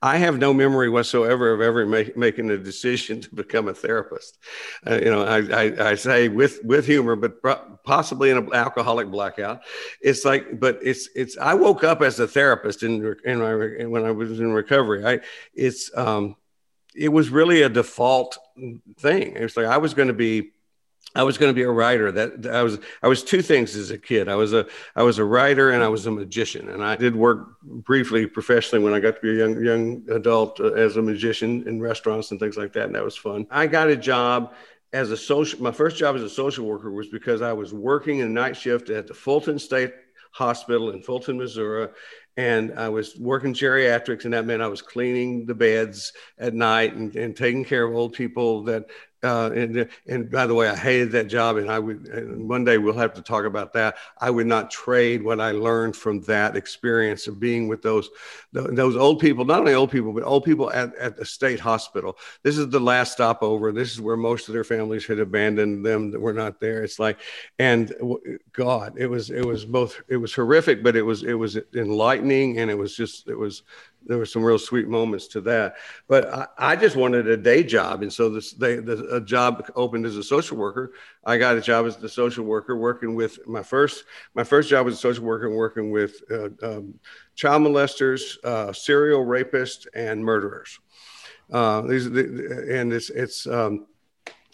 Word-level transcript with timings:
I 0.00 0.16
have 0.16 0.38
no 0.38 0.54
memory 0.54 0.88
whatsoever 0.88 1.52
of 1.52 1.60
ever 1.60 1.84
make, 1.84 2.16
making 2.16 2.48
a 2.48 2.56
decision 2.56 3.20
to 3.22 3.34
become 3.34 3.68
a 3.68 3.74
therapist. 3.74 4.38
Uh, 4.86 4.94
you 4.94 5.10
know, 5.10 5.24
I, 5.24 5.40
I, 5.40 5.90
I 5.90 5.94
say 5.94 6.28
with 6.28 6.64
with 6.64 6.86
humor, 6.86 7.16
but 7.16 7.42
possibly 7.84 8.30
in 8.30 8.38
an 8.38 8.48
alcoholic 8.54 9.10
blackout. 9.10 9.60
It's 10.00 10.24
like, 10.24 10.58
but 10.58 10.78
it's 10.82 11.10
it's. 11.14 11.36
I 11.36 11.52
woke 11.52 11.84
up 11.84 12.00
as 12.00 12.18
a 12.18 12.26
therapist 12.26 12.82
in 12.82 13.14
in 13.26 13.38
my 13.38 13.84
when 13.84 14.06
I 14.06 14.10
was 14.10 14.40
in 14.40 14.52
recovery. 14.52 15.04
I 15.04 15.20
it's 15.52 15.94
um, 15.98 16.36
it 16.94 17.10
was 17.10 17.28
really 17.28 17.60
a 17.60 17.68
default 17.68 18.38
thing. 18.98 19.36
It 19.36 19.42
was 19.42 19.56
like 19.56 19.66
I 19.66 19.76
was 19.76 19.92
going 19.92 20.08
to 20.08 20.14
be 20.14 20.52
I 21.16 21.22
was 21.22 21.38
going 21.38 21.50
to 21.50 21.54
be 21.54 21.62
a 21.62 21.70
writer. 21.70 22.12
That 22.12 22.46
I 22.46 22.62
was. 22.62 22.78
I 23.02 23.08
was 23.08 23.24
two 23.24 23.40
things 23.40 23.74
as 23.74 23.90
a 23.90 23.98
kid. 23.98 24.28
I 24.28 24.34
was 24.34 24.52
a. 24.52 24.66
I 24.94 25.02
was 25.02 25.18
a 25.18 25.24
writer 25.24 25.70
and 25.70 25.82
I 25.82 25.88
was 25.88 26.06
a 26.06 26.10
magician. 26.10 26.68
And 26.68 26.84
I 26.84 26.94
did 26.96 27.16
work 27.16 27.60
briefly 27.62 28.26
professionally 28.26 28.84
when 28.84 28.92
I 28.92 29.00
got 29.00 29.16
to 29.16 29.20
be 29.22 29.30
a 29.30 29.46
young 29.46 29.64
young 29.64 30.02
adult 30.10 30.60
uh, 30.60 30.72
as 30.74 30.96
a 30.98 31.02
magician 31.02 31.66
in 31.66 31.80
restaurants 31.80 32.30
and 32.30 32.38
things 32.38 32.56
like 32.56 32.74
that. 32.74 32.84
And 32.84 32.94
that 32.94 33.04
was 33.04 33.16
fun. 33.16 33.46
I 33.50 33.66
got 33.66 33.88
a 33.88 33.96
job 33.96 34.54
as 34.92 35.10
a 35.10 35.16
social. 35.16 35.62
My 35.62 35.72
first 35.72 35.96
job 35.96 36.16
as 36.16 36.22
a 36.22 36.30
social 36.30 36.66
worker 36.66 36.90
was 36.90 37.08
because 37.08 37.40
I 37.40 37.54
was 37.54 37.72
working 37.72 38.20
a 38.20 38.28
night 38.28 38.56
shift 38.56 38.90
at 38.90 39.06
the 39.06 39.14
Fulton 39.14 39.58
State 39.58 39.94
Hospital 40.32 40.90
in 40.90 41.00
Fulton, 41.00 41.38
Missouri. 41.38 41.88
And 42.36 42.78
I 42.78 42.90
was 42.90 43.16
working 43.16 43.54
geriatrics, 43.54 44.26
and 44.26 44.34
that 44.34 44.44
meant 44.44 44.60
I 44.60 44.68
was 44.68 44.82
cleaning 44.82 45.46
the 45.46 45.54
beds 45.54 46.12
at 46.38 46.52
night 46.52 46.94
and, 46.94 47.16
and 47.16 47.34
taking 47.34 47.64
care 47.64 47.84
of 47.86 47.96
old 47.96 48.12
people 48.12 48.64
that 48.64 48.90
uh, 49.26 49.50
and 49.50 49.88
and 50.06 50.30
by 50.30 50.46
the 50.46 50.54
way, 50.54 50.68
I 50.68 50.76
hated 50.76 51.12
that 51.12 51.26
job, 51.26 51.56
and 51.56 51.70
I 51.70 51.78
would. 51.78 52.06
And 52.06 52.48
one 52.48 52.64
day 52.64 52.78
we'll 52.78 52.94
have 52.94 53.14
to 53.14 53.22
talk 53.22 53.44
about 53.44 53.72
that. 53.74 53.96
I 54.18 54.30
would 54.30 54.46
not 54.46 54.70
trade 54.70 55.22
what 55.22 55.40
I 55.40 55.50
learned 55.50 55.96
from 55.96 56.20
that 56.22 56.56
experience 56.56 57.26
of 57.26 57.40
being 57.40 57.68
with 57.68 57.82
those 57.82 58.08
those 58.52 58.96
old 58.96 59.18
people. 59.18 59.44
Not 59.44 59.60
only 59.60 59.74
old 59.74 59.90
people, 59.90 60.12
but 60.12 60.22
old 60.22 60.44
people 60.44 60.70
at, 60.72 60.94
at 60.96 61.16
the 61.16 61.24
state 61.24 61.60
hospital. 61.60 62.16
This 62.42 62.56
is 62.56 62.68
the 62.68 62.80
last 62.80 63.12
stopover. 63.12 63.72
This 63.72 63.92
is 63.92 64.00
where 64.00 64.16
most 64.16 64.48
of 64.48 64.54
their 64.54 64.64
families 64.64 65.06
had 65.06 65.18
abandoned 65.18 65.84
them 65.84 66.10
that 66.12 66.20
were 66.20 66.32
not 66.32 66.60
there. 66.60 66.84
It's 66.84 66.98
like, 66.98 67.18
and 67.58 67.92
God, 68.52 68.94
it 68.96 69.08
was 69.08 69.30
it 69.30 69.44
was 69.44 69.64
both. 69.64 70.00
It 70.08 70.16
was 70.16 70.32
horrific, 70.32 70.82
but 70.82 70.96
it 70.96 71.02
was 71.02 71.24
it 71.24 71.34
was 71.34 71.58
enlightening, 71.74 72.58
and 72.58 72.70
it 72.70 72.78
was 72.78 72.96
just 72.96 73.28
it 73.28 73.38
was 73.38 73.62
there 74.06 74.18
were 74.18 74.26
some 74.26 74.42
real 74.42 74.58
sweet 74.58 74.88
moments 74.88 75.26
to 75.28 75.40
that. 75.42 75.76
But 76.08 76.32
I, 76.32 76.46
I 76.58 76.76
just 76.76 76.96
wanted 76.96 77.26
a 77.28 77.36
day 77.36 77.62
job, 77.62 78.02
and 78.02 78.12
so 78.12 78.28
this 78.28 78.52
they, 78.52 78.76
the, 78.76 79.16
a 79.16 79.20
job 79.20 79.70
opened 79.74 80.06
as 80.06 80.16
a 80.16 80.22
social 80.22 80.56
worker. 80.56 80.92
I 81.24 81.38
got 81.38 81.56
a 81.56 81.60
job 81.60 81.86
as 81.86 81.96
the 81.96 82.08
social 82.08 82.44
worker, 82.44 82.76
working 82.76 83.14
with 83.14 83.46
my 83.46 83.62
first 83.62 84.04
my 84.34 84.44
first 84.44 84.68
job 84.68 84.86
as 84.86 84.94
a 84.94 84.98
social 84.98 85.24
worker, 85.24 85.50
working 85.50 85.90
with 85.90 86.22
uh, 86.30 86.48
um, 86.62 86.94
child 87.34 87.62
molesters, 87.62 88.42
uh, 88.44 88.72
serial 88.72 89.24
rapists, 89.24 89.86
and 89.94 90.24
murderers. 90.24 90.78
Uh, 91.52 91.82
these 91.82 92.10
the, 92.10 92.66
and 92.70 92.92
it's 92.92 93.10
it's. 93.10 93.46
Um, 93.46 93.86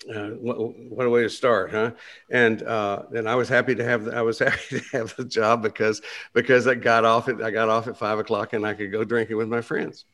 uh, 0.04 0.30
what, 0.30 1.06
a 1.06 1.10
way 1.10 1.22
to 1.22 1.30
start, 1.30 1.70
huh? 1.70 1.92
And 2.30 2.62
uh, 2.62 3.04
and 3.14 3.28
I 3.28 3.34
was 3.34 3.48
happy 3.48 3.74
to 3.74 3.84
have 3.84 4.08
I 4.08 4.22
was 4.22 4.38
happy 4.40 4.80
to 4.80 4.84
have 4.92 5.14
the 5.16 5.24
job 5.24 5.62
because 5.62 6.00
because 6.32 6.66
I 6.66 6.74
got 6.74 7.04
off 7.04 7.28
at 7.28 7.42
I 7.42 7.50
got 7.50 7.68
off 7.68 7.88
at 7.88 7.96
five 7.96 8.18
o'clock 8.18 8.52
and 8.52 8.66
I 8.66 8.74
could 8.74 8.92
go 8.92 9.04
drinking 9.04 9.36
with 9.36 9.48
my 9.48 9.60
friends. 9.60 10.04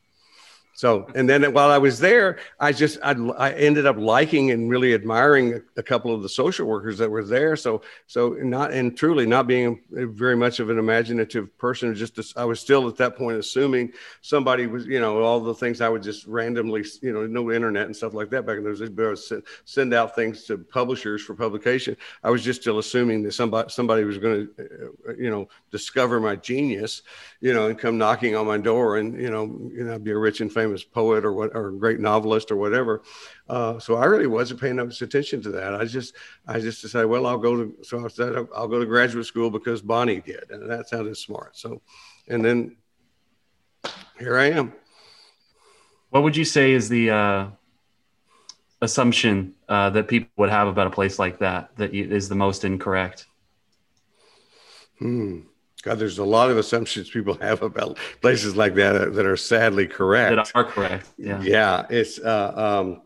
So, 0.78 1.10
and 1.16 1.28
then 1.28 1.42
while 1.52 1.72
I 1.72 1.78
was 1.78 1.98
there, 1.98 2.38
I 2.60 2.70
just, 2.70 3.00
I, 3.02 3.10
I 3.36 3.50
ended 3.54 3.84
up 3.84 3.96
liking 3.96 4.52
and 4.52 4.70
really 4.70 4.94
admiring 4.94 5.60
a 5.76 5.82
couple 5.82 6.14
of 6.14 6.22
the 6.22 6.28
social 6.28 6.68
workers 6.68 6.98
that 6.98 7.10
were 7.10 7.24
there. 7.24 7.56
So, 7.56 7.82
so 8.06 8.28
not, 8.28 8.70
and 8.70 8.96
truly 8.96 9.26
not 9.26 9.48
being 9.48 9.80
very 9.90 10.36
much 10.36 10.60
of 10.60 10.70
an 10.70 10.78
imaginative 10.78 11.58
person, 11.58 11.96
just, 11.96 12.16
I 12.38 12.44
was 12.44 12.60
still 12.60 12.86
at 12.86 12.94
that 12.98 13.16
point 13.16 13.38
assuming 13.38 13.92
somebody 14.22 14.68
was, 14.68 14.86
you 14.86 15.00
know, 15.00 15.20
all 15.20 15.40
the 15.40 15.52
things 15.52 15.80
I 15.80 15.88
would 15.88 16.04
just 16.04 16.28
randomly, 16.28 16.84
you 17.02 17.12
know, 17.12 17.26
no 17.26 17.50
internet 17.50 17.86
and 17.86 17.96
stuff 17.96 18.14
like 18.14 18.30
that 18.30 18.46
back 18.46 18.58
in 18.58 18.62
those 18.62 18.78
days, 18.78 18.90
but 18.90 19.04
I 19.04 19.08
would 19.08 19.44
send 19.64 19.92
out 19.92 20.14
things 20.14 20.44
to 20.44 20.58
publishers 20.58 21.22
for 21.22 21.34
publication. 21.34 21.96
I 22.22 22.30
was 22.30 22.44
just 22.44 22.60
still 22.60 22.78
assuming 22.78 23.24
that 23.24 23.32
somebody, 23.32 23.68
somebody 23.68 24.04
was 24.04 24.18
going 24.18 24.46
to, 24.46 24.94
uh, 25.08 25.14
you 25.18 25.28
know, 25.28 25.48
discover 25.72 26.20
my 26.20 26.36
genius, 26.36 27.02
you 27.40 27.52
know, 27.52 27.66
and 27.66 27.76
come 27.76 27.98
knocking 27.98 28.36
on 28.36 28.46
my 28.46 28.58
door 28.58 28.98
and, 28.98 29.20
you 29.20 29.30
know, 29.30 29.42
you 29.74 29.82
know, 29.82 29.98
be 29.98 30.12
a 30.12 30.16
rich 30.16 30.40
and 30.40 30.52
famous 30.52 30.67
famous 30.68 30.84
poet 30.84 31.24
or 31.24 31.32
what 31.32 31.54
or 31.54 31.70
great 31.72 32.00
novelist 32.00 32.50
or 32.50 32.56
whatever. 32.56 33.02
Uh, 33.48 33.78
so 33.78 33.96
I 33.96 34.04
really 34.04 34.26
wasn't 34.26 34.60
paying 34.60 34.76
much 34.76 35.00
attention 35.02 35.42
to 35.42 35.50
that. 35.52 35.74
I 35.74 35.84
just 35.84 36.14
I 36.46 36.60
just 36.60 36.82
decided, 36.82 37.06
well, 37.06 37.26
I'll 37.26 37.38
go 37.38 37.56
to 37.56 37.74
so 37.82 38.04
I 38.04 38.08
said 38.08 38.36
I'll 38.54 38.68
go 38.68 38.78
to 38.78 38.86
graduate 38.86 39.26
school 39.26 39.50
because 39.50 39.80
Bonnie 39.80 40.20
did, 40.20 40.50
and 40.50 40.70
that 40.70 40.88
sounded 40.88 41.16
smart. 41.16 41.56
So, 41.56 41.80
and 42.28 42.44
then 42.44 42.76
here 44.18 44.38
I 44.38 44.50
am. 44.50 44.72
What 46.10 46.22
would 46.22 46.36
you 46.36 46.44
say 46.44 46.72
is 46.72 46.88
the 46.88 47.10
uh, 47.10 47.46
assumption 48.80 49.54
uh, 49.68 49.90
that 49.90 50.08
people 50.08 50.30
would 50.36 50.50
have 50.50 50.68
about 50.68 50.86
a 50.86 50.90
place 50.90 51.18
like 51.18 51.38
that 51.38 51.76
that 51.76 51.92
you, 51.92 52.04
is 52.04 52.28
the 52.28 52.34
most 52.34 52.64
incorrect? 52.64 53.26
Hmm. 54.98 55.40
God, 55.88 55.98
there's 55.98 56.18
a 56.18 56.24
lot 56.24 56.50
of 56.50 56.58
assumptions 56.58 57.08
people 57.08 57.34
have 57.40 57.62
about 57.62 57.96
places 58.20 58.56
like 58.56 58.74
that 58.74 59.14
that 59.14 59.24
are 59.24 59.36
sadly 59.38 59.86
correct. 59.86 60.36
That 60.36 60.52
are 60.54 60.64
correct. 60.64 61.08
Yeah. 61.16 61.40
Yeah. 61.40 61.86
It's, 61.88 62.18
uh, 62.18 62.82
um, 62.84 63.00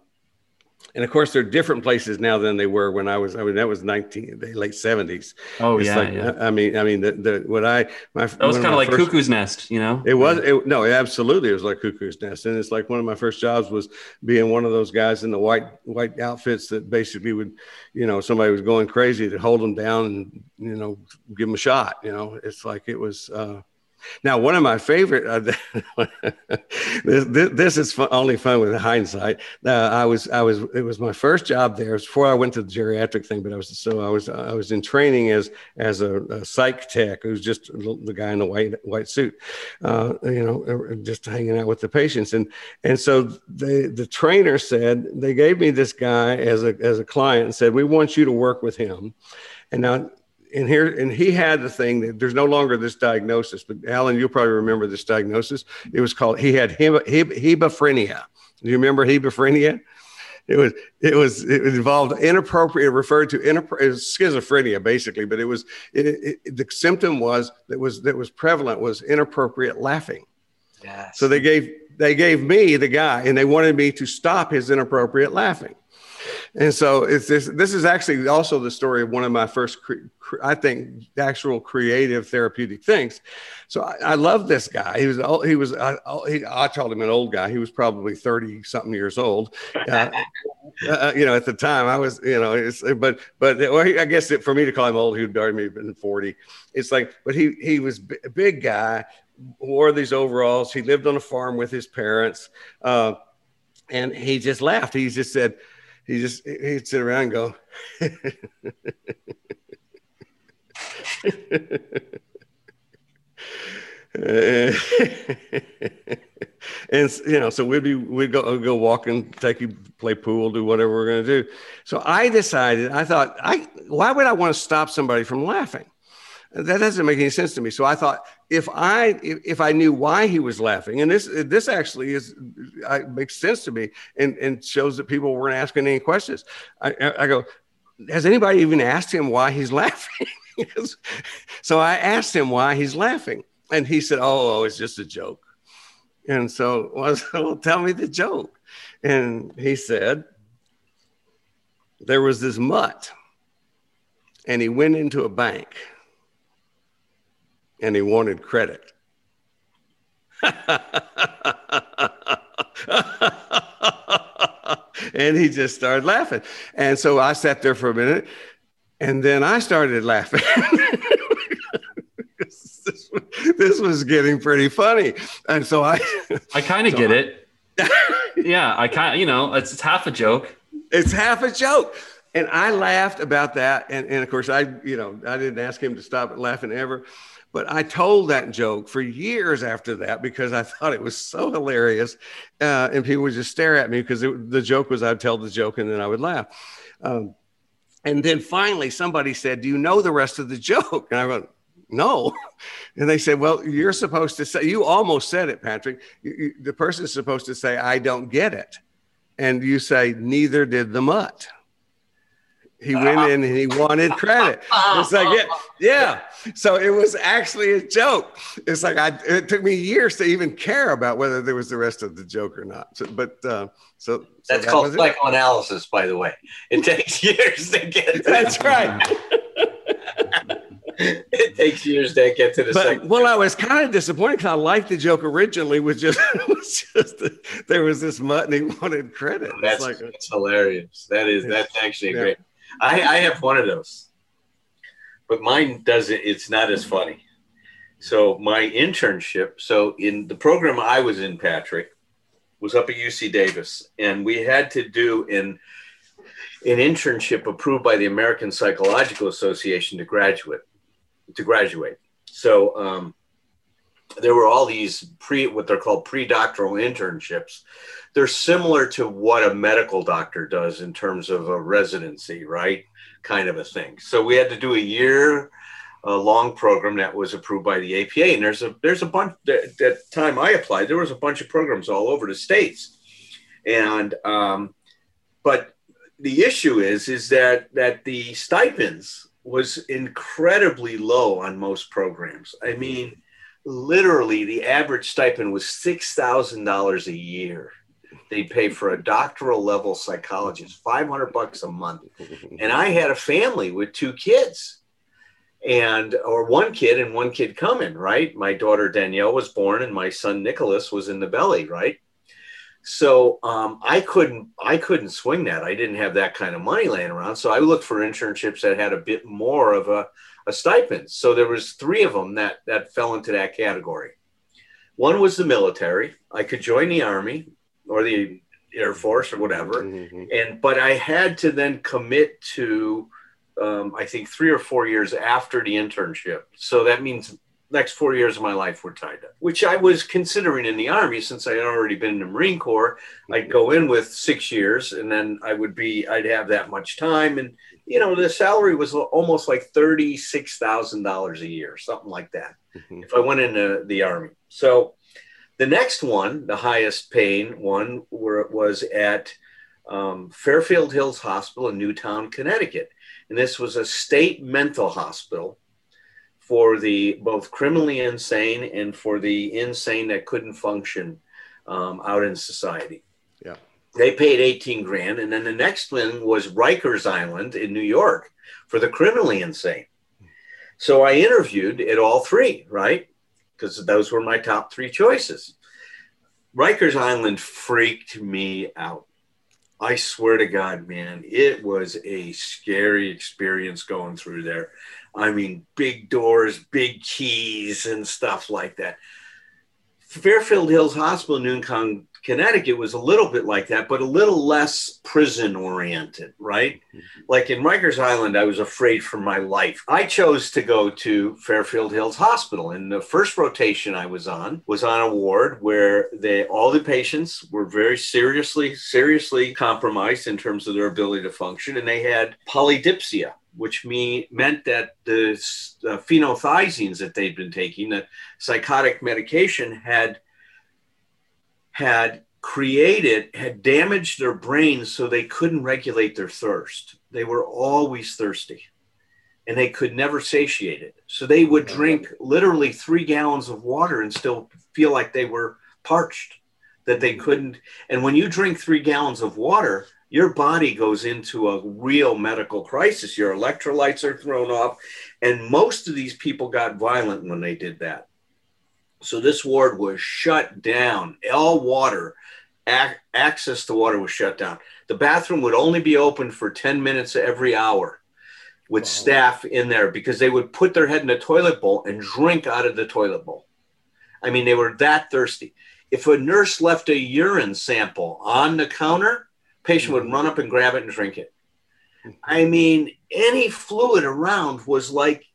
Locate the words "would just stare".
193.24-193.76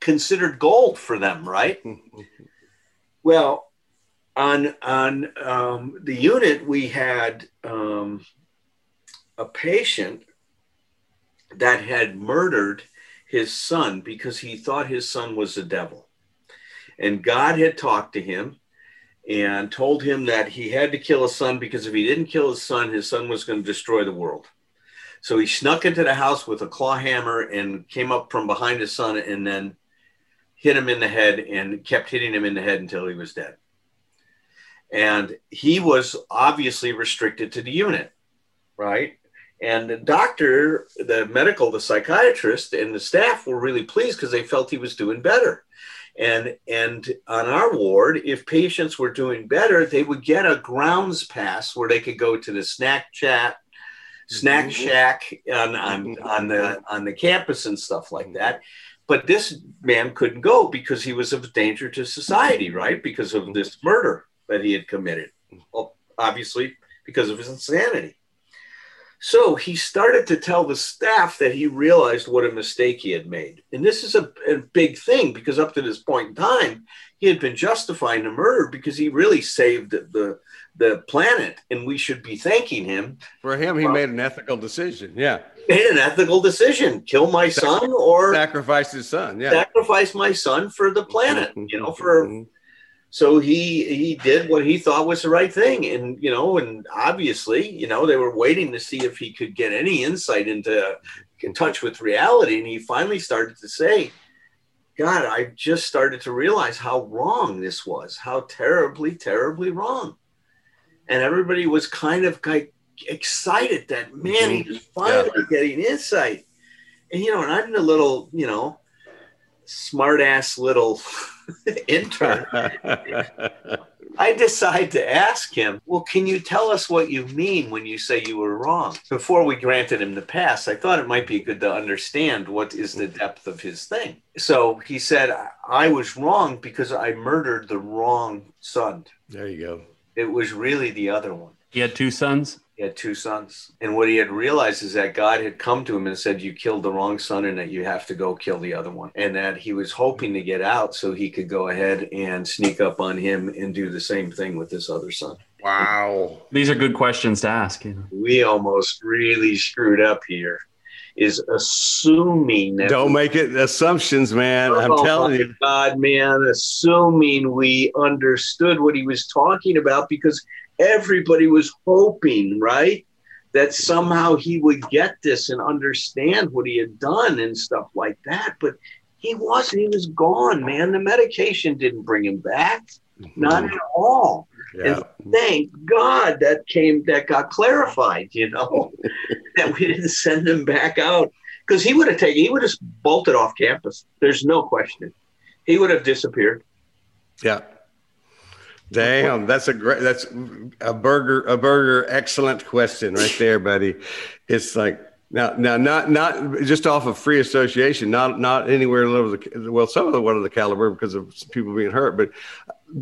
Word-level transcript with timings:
considered 0.00 0.58
gold 0.58 0.98
for 0.98 1.18
them, 1.18 1.48
right? 1.48 1.82
Mm-hmm. 1.82 2.20
Well, 3.22 3.70
on 4.36 4.74
on 4.82 5.32
um, 5.42 6.00
the 6.02 6.14
unit, 6.14 6.66
we 6.66 6.88
had 6.88 7.48
um, 7.62 8.24
a 9.38 9.44
patient 9.44 10.24
that 11.56 11.84
had 11.84 12.16
murdered 12.16 12.82
his 13.26 13.52
son 13.52 14.00
because 14.00 14.38
he 14.38 14.56
thought 14.56 14.86
his 14.88 15.08
son 15.08 15.36
was 15.36 15.54
the 15.54 15.62
devil, 15.62 16.08
and 16.98 17.22
God 17.22 17.58
had 17.58 17.78
talked 17.78 18.14
to 18.14 18.22
him 18.22 18.56
and 19.28 19.70
told 19.70 20.02
him 20.02 20.26
that 20.26 20.48
he 20.48 20.70
had 20.70 20.90
to 20.90 20.98
kill 20.98 21.22
his 21.22 21.36
son 21.36 21.58
because 21.58 21.86
if 21.86 21.94
he 21.94 22.04
didn't 22.06 22.26
kill 22.26 22.50
his 22.50 22.62
son, 22.62 22.92
his 22.92 23.08
son 23.08 23.28
was 23.28 23.44
going 23.44 23.60
to 23.60 23.64
destroy 23.64 24.04
the 24.04 24.12
world. 24.12 24.46
So 25.20 25.38
he 25.38 25.46
snuck 25.46 25.84
into 25.84 26.02
the 26.02 26.14
house 26.14 26.48
with 26.48 26.62
a 26.62 26.66
claw 26.66 26.96
hammer 26.96 27.42
and 27.42 27.88
came 27.88 28.10
up 28.10 28.32
from 28.32 28.48
behind 28.48 28.80
his 28.80 28.90
son 28.90 29.16
and 29.16 29.46
then 29.46 29.76
hit 30.62 30.76
him 30.76 30.88
in 30.88 31.00
the 31.00 31.08
head 31.08 31.40
and 31.40 31.84
kept 31.84 32.08
hitting 32.08 32.32
him 32.32 32.44
in 32.44 32.54
the 32.54 32.62
head 32.62 32.78
until 32.78 33.08
he 33.08 33.14
was 33.14 33.34
dead. 33.34 33.56
And 34.92 35.36
he 35.50 35.80
was 35.80 36.14
obviously 36.30 36.92
restricted 36.92 37.50
to 37.52 37.62
the 37.62 37.72
unit, 37.72 38.12
right? 38.76 39.14
And 39.60 39.90
the 39.90 39.96
doctor, 39.96 40.86
the 40.96 41.26
medical, 41.26 41.72
the 41.72 41.80
psychiatrist, 41.80 42.74
and 42.74 42.94
the 42.94 43.00
staff 43.00 43.44
were 43.44 43.58
really 43.58 43.82
pleased 43.82 44.18
because 44.18 44.30
they 44.30 44.44
felt 44.44 44.70
he 44.70 44.78
was 44.78 44.94
doing 44.94 45.20
better. 45.20 45.64
And 46.16 46.56
and 46.68 47.12
on 47.26 47.46
our 47.48 47.76
ward, 47.76 48.20
if 48.24 48.46
patients 48.46 49.00
were 49.00 49.12
doing 49.12 49.48
better, 49.48 49.84
they 49.84 50.04
would 50.04 50.22
get 50.22 50.46
a 50.46 50.56
grounds 50.56 51.24
pass 51.24 51.74
where 51.74 51.88
they 51.88 52.00
could 52.00 52.18
go 52.18 52.36
to 52.36 52.52
the 52.52 52.62
snack 52.62 53.12
chat, 53.12 53.56
snack 54.28 54.66
mm-hmm. 54.66 54.84
shack 54.84 55.34
on, 55.52 55.74
on, 55.74 56.04
mm-hmm. 56.04 56.24
on 56.24 56.48
the 56.48 56.82
on 56.88 57.04
the 57.04 57.12
campus 57.12 57.66
and 57.66 57.78
stuff 57.78 58.12
like 58.12 58.26
mm-hmm. 58.26 58.34
that 58.34 58.60
but 59.12 59.26
this 59.26 59.58
man 59.82 60.14
couldn't 60.14 60.40
go 60.40 60.68
because 60.68 61.02
he 61.02 61.12
was 61.12 61.34
of 61.34 61.52
danger 61.52 61.90
to 61.90 62.06
society, 62.06 62.68
mm-hmm. 62.68 62.78
right? 62.78 63.02
Because 63.02 63.34
of 63.34 63.52
this 63.52 63.76
murder 63.84 64.24
that 64.48 64.64
he 64.64 64.72
had 64.72 64.88
committed, 64.88 65.32
well, 65.70 65.96
obviously 66.16 66.78
because 67.04 67.28
of 67.28 67.36
his 67.36 67.50
insanity. 67.50 68.16
So 69.20 69.54
he 69.54 69.76
started 69.76 70.26
to 70.28 70.38
tell 70.38 70.64
the 70.64 70.76
staff 70.76 71.36
that 71.40 71.54
he 71.54 71.66
realized 71.66 72.26
what 72.26 72.46
a 72.46 72.50
mistake 72.52 73.00
he 73.00 73.10
had 73.10 73.26
made. 73.26 73.62
And 73.70 73.84
this 73.84 74.02
is 74.02 74.14
a, 74.14 74.32
a 74.48 74.62
big 74.72 74.96
thing 74.96 75.34
because 75.34 75.58
up 75.58 75.74
to 75.74 75.82
this 75.82 75.98
point 75.98 76.30
in 76.30 76.34
time, 76.34 76.86
he 77.18 77.26
had 77.26 77.38
been 77.38 77.54
justifying 77.54 78.24
the 78.24 78.30
murder 78.30 78.68
because 78.68 78.96
he 78.96 79.10
really 79.10 79.42
saved 79.42 79.90
the, 79.90 80.08
the, 80.10 80.38
the 80.76 81.02
planet 81.06 81.60
and 81.70 81.86
we 81.86 81.98
should 81.98 82.22
be 82.22 82.36
thanking 82.36 82.86
him. 82.86 83.18
For 83.42 83.58
him, 83.58 83.78
he 83.78 83.86
made 83.86 84.08
an 84.08 84.18
ethical 84.18 84.56
decision. 84.56 85.12
Yeah. 85.16 85.40
Made 85.68 85.86
an 85.86 85.98
ethical 85.98 86.40
decision 86.40 87.02
kill 87.02 87.30
my 87.30 87.48
son 87.48 87.92
or 87.92 88.34
Sacrifice 88.34 88.92
his 88.92 89.08
son. 89.08 89.40
Yeah. 89.40 89.50
sacrifice 89.50 90.14
my 90.14 90.32
son 90.32 90.68
for 90.70 90.92
the 90.92 91.04
planet, 91.04 91.52
you 91.56 91.78
know, 91.80 91.92
for 91.92 92.26
Mhm. 92.26 92.46
so 93.10 93.38
he 93.38 93.84
he 93.94 94.14
did 94.16 94.48
what 94.48 94.64
he 94.64 94.78
thought 94.78 95.06
was 95.06 95.22
the 95.22 95.28
right 95.28 95.52
thing 95.52 95.84
and 95.86 96.22
you 96.22 96.30
know 96.30 96.58
and 96.58 96.86
obviously 96.94 97.68
you 97.70 97.86
know 97.86 98.06
they 98.06 98.16
were 98.16 98.34
waiting 98.34 98.72
to 98.72 98.80
see 98.80 99.00
if 99.04 99.18
he 99.18 99.32
could 99.32 99.54
get 99.54 99.72
any 99.72 100.02
insight 100.02 100.48
into 100.48 100.96
in 101.40 101.52
touch 101.52 101.82
with 101.82 102.00
reality 102.00 102.58
and 102.58 102.66
he 102.66 102.78
finally 102.78 103.18
started 103.18 103.54
to 103.58 103.68
say 103.68 104.10
god 104.96 105.26
i 105.26 105.44
just 105.54 105.86
started 105.86 106.20
to 106.22 106.32
realize 106.32 106.78
how 106.78 107.04
wrong 107.06 107.60
this 107.60 107.84
was 107.84 108.16
how 108.16 108.40
terribly 108.48 109.14
terribly 109.14 109.70
wrong 109.70 110.16
and 111.08 111.20
everybody 111.22 111.66
was 111.66 111.86
kind 111.86 112.24
of 112.24 112.40
like 112.46 112.72
excited 113.08 113.88
that 113.88 114.14
man 114.14 114.50
he 114.50 114.64
mhm. 114.64 114.68
was 114.68 114.78
finally 114.78 115.44
getting 115.50 115.80
insight 115.80 116.46
and 117.12 117.22
you 117.22 117.32
know 117.32 117.42
and 117.42 117.52
i'm 117.52 117.72
the 117.72 117.80
little 117.80 118.28
you 118.32 118.46
know 118.46 118.78
smart 119.64 120.20
ass 120.20 120.58
little 120.58 121.00
intern, 121.88 122.46
I 124.18 124.34
decide 124.34 124.90
to 124.92 125.14
ask 125.14 125.54
him, 125.54 125.80
Well, 125.86 126.02
can 126.02 126.26
you 126.26 126.38
tell 126.38 126.70
us 126.70 126.88
what 126.88 127.10
you 127.10 127.26
mean 127.28 127.70
when 127.70 127.86
you 127.86 127.98
say 127.98 128.22
you 128.26 128.36
were 128.36 128.58
wrong? 128.58 128.96
Before 129.08 129.44
we 129.44 129.56
granted 129.56 130.02
him 130.02 130.14
the 130.14 130.22
pass, 130.22 130.68
I 130.68 130.76
thought 130.76 130.98
it 130.98 131.08
might 131.08 131.26
be 131.26 131.40
good 131.40 131.60
to 131.60 131.72
understand 131.72 132.48
what 132.48 132.74
is 132.74 132.92
the 132.92 133.08
mm-hmm. 133.08 133.18
depth 133.18 133.46
of 133.46 133.60
his 133.60 133.84
thing. 133.84 134.22
So 134.36 134.76
he 134.76 134.98
said, 134.98 135.30
"I- 135.30 135.48
I 135.66 135.88
was 135.88 136.16
wrong 136.16 136.58
because 136.58 136.92
I 136.92 137.14
murdered 137.14 137.68
the 137.68 137.78
wrong 137.78 138.52
son. 138.60 139.06
there 139.28 139.48
you 139.48 139.60
go. 139.60 139.82
It 140.14 140.30
was 140.30 140.52
really 140.52 140.90
the 140.90 141.08
other 141.08 141.34
one. 141.34 141.52
He 141.70 141.80
had 141.80 141.94
two 141.94 142.10
sons. 142.10 142.60
He 142.82 142.86
had 142.88 142.96
two 142.96 143.14
sons. 143.14 143.70
And 143.80 143.94
what 143.94 144.08
he 144.08 144.16
had 144.16 144.28
realized 144.32 144.82
is 144.82 144.94
that 144.94 145.14
God 145.14 145.40
had 145.40 145.56
come 145.56 145.84
to 145.84 145.96
him 145.96 146.08
and 146.08 146.18
said, 146.18 146.42
You 146.42 146.52
killed 146.52 146.82
the 146.82 146.92
wrong 146.92 147.16
son 147.16 147.44
and 147.44 147.56
that 147.56 147.70
you 147.70 147.84
have 147.84 148.06
to 148.06 148.14
go 148.16 148.34
kill 148.34 148.58
the 148.58 148.74
other 148.74 148.90
one. 148.90 149.12
And 149.14 149.36
that 149.36 149.56
he 149.56 149.72
was 149.72 149.92
hoping 149.92 150.34
to 150.34 150.42
get 150.42 150.60
out 150.62 150.92
so 150.92 151.12
he 151.12 151.30
could 151.30 151.48
go 151.48 151.68
ahead 151.68 152.08
and 152.12 152.46
sneak 152.46 152.80
up 152.80 153.00
on 153.00 153.16
him 153.16 153.48
and 153.56 153.72
do 153.72 153.88
the 153.88 154.00
same 154.00 154.32
thing 154.32 154.56
with 154.56 154.68
this 154.68 154.90
other 154.90 155.12
son. 155.12 155.36
Wow. 155.62 156.38
These 156.50 156.70
are 156.70 156.74
good 156.74 156.94
questions 156.94 157.40
to 157.42 157.48
ask. 157.48 157.84
You 157.84 157.94
know? 157.94 158.04
We 158.10 158.42
almost 158.42 159.04
really 159.04 159.54
screwed 159.54 160.00
up 160.00 160.22
here, 160.26 160.58
is 161.14 161.38
assuming 161.54 162.74
that. 162.78 162.88
Don't 162.88 163.12
make 163.12 163.36
it 163.36 163.54
assumptions, 163.54 164.32
man. 164.32 164.72
Oh, 164.72 164.80
I'm 164.80 164.90
Oh, 164.90 165.04
telling 165.04 165.30
my 165.30 165.36
you. 165.36 165.54
God, 165.62 166.00
man, 166.00 166.42
assuming 166.50 167.52
we 167.52 167.92
understood 167.94 168.80
what 168.80 168.96
he 168.96 169.06
was 169.06 169.28
talking 169.28 169.76
about 169.76 170.08
because 170.08 170.44
everybody 170.82 171.46
was 171.46 171.72
hoping, 171.86 172.60
right? 172.60 173.06
That 173.52 173.74
somehow 173.74 174.36
he 174.36 174.60
would 174.60 174.88
get 174.90 175.16
this 175.22 175.50
and 175.50 175.60
understand 175.60 176.50
what 176.50 176.66
he 176.66 176.78
had 176.78 176.98
done 176.98 177.38
and 177.38 177.56
stuff 177.56 177.88
like 177.94 178.18
that. 178.24 178.56
But 178.60 178.74
he 179.16 179.34
wasn't. 179.34 179.82
He 179.82 179.88
was 179.88 180.06
gone, 180.06 180.64
man. 180.64 180.92
The 180.92 180.98
medication 180.98 181.78
didn't 181.78 182.02
bring 182.02 182.24
him 182.24 182.38
back. 182.38 182.82
Mm-hmm. 183.20 183.40
Not 183.40 183.64
at 183.64 183.78
all. 183.94 184.48
Yeah. 184.74 185.00
Thank 185.30 185.70
God 185.84 186.40
that 186.40 186.66
came, 186.66 187.04
that 187.04 187.26
got 187.26 187.50
clarified, 187.50 188.30
you 188.32 188.50
know, 188.50 188.92
that 189.56 189.78
we 189.78 189.86
didn't 189.86 190.08
send 190.08 190.48
him 190.48 190.64
back 190.64 190.98
out 190.98 191.30
because 191.66 191.82
he 191.82 191.94
would 191.94 192.08
have 192.08 192.18
taken, 192.18 192.42
he 192.42 192.50
would 192.50 192.62
have 192.62 192.72
bolted 193.02 193.34
off 193.34 193.52
campus. 193.56 194.06
There's 194.20 194.44
no 194.44 194.62
question. 194.62 195.12
He 195.66 195.78
would 195.78 195.90
have 195.90 196.04
disappeared. 196.04 196.64
Yeah. 197.42 197.60
Damn, 198.92 199.46
that's 199.46 199.68
a 199.68 199.74
great 199.74 200.00
that's 200.00 200.26
a 200.80 200.92
Berger 200.92 201.42
a 201.42 201.56
Berger 201.56 202.06
excellent 202.10 202.66
question 202.66 203.14
right 203.14 203.34
there, 203.38 203.58
buddy. 203.58 203.96
It's 204.48 204.76
like 204.76 205.00
now 205.30 205.54
now 205.56 205.78
not 205.78 206.10
not 206.10 206.60
just 206.60 206.86
off 206.86 207.06
of 207.06 207.16
free 207.16 207.40
association, 207.40 208.10
not 208.10 208.38
not 208.38 208.68
anywhere 208.68 209.08
low 209.08 209.34
the 209.34 209.72
well 209.72 209.86
some 209.86 210.06
of 210.06 210.12
the 210.12 210.20
one 210.20 210.36
of 210.36 210.42
the 210.42 210.50
caliber 210.50 210.90
because 210.90 211.14
of 211.14 211.34
people 211.52 211.74
being 211.74 211.90
hurt, 211.90 212.18
but 212.18 212.30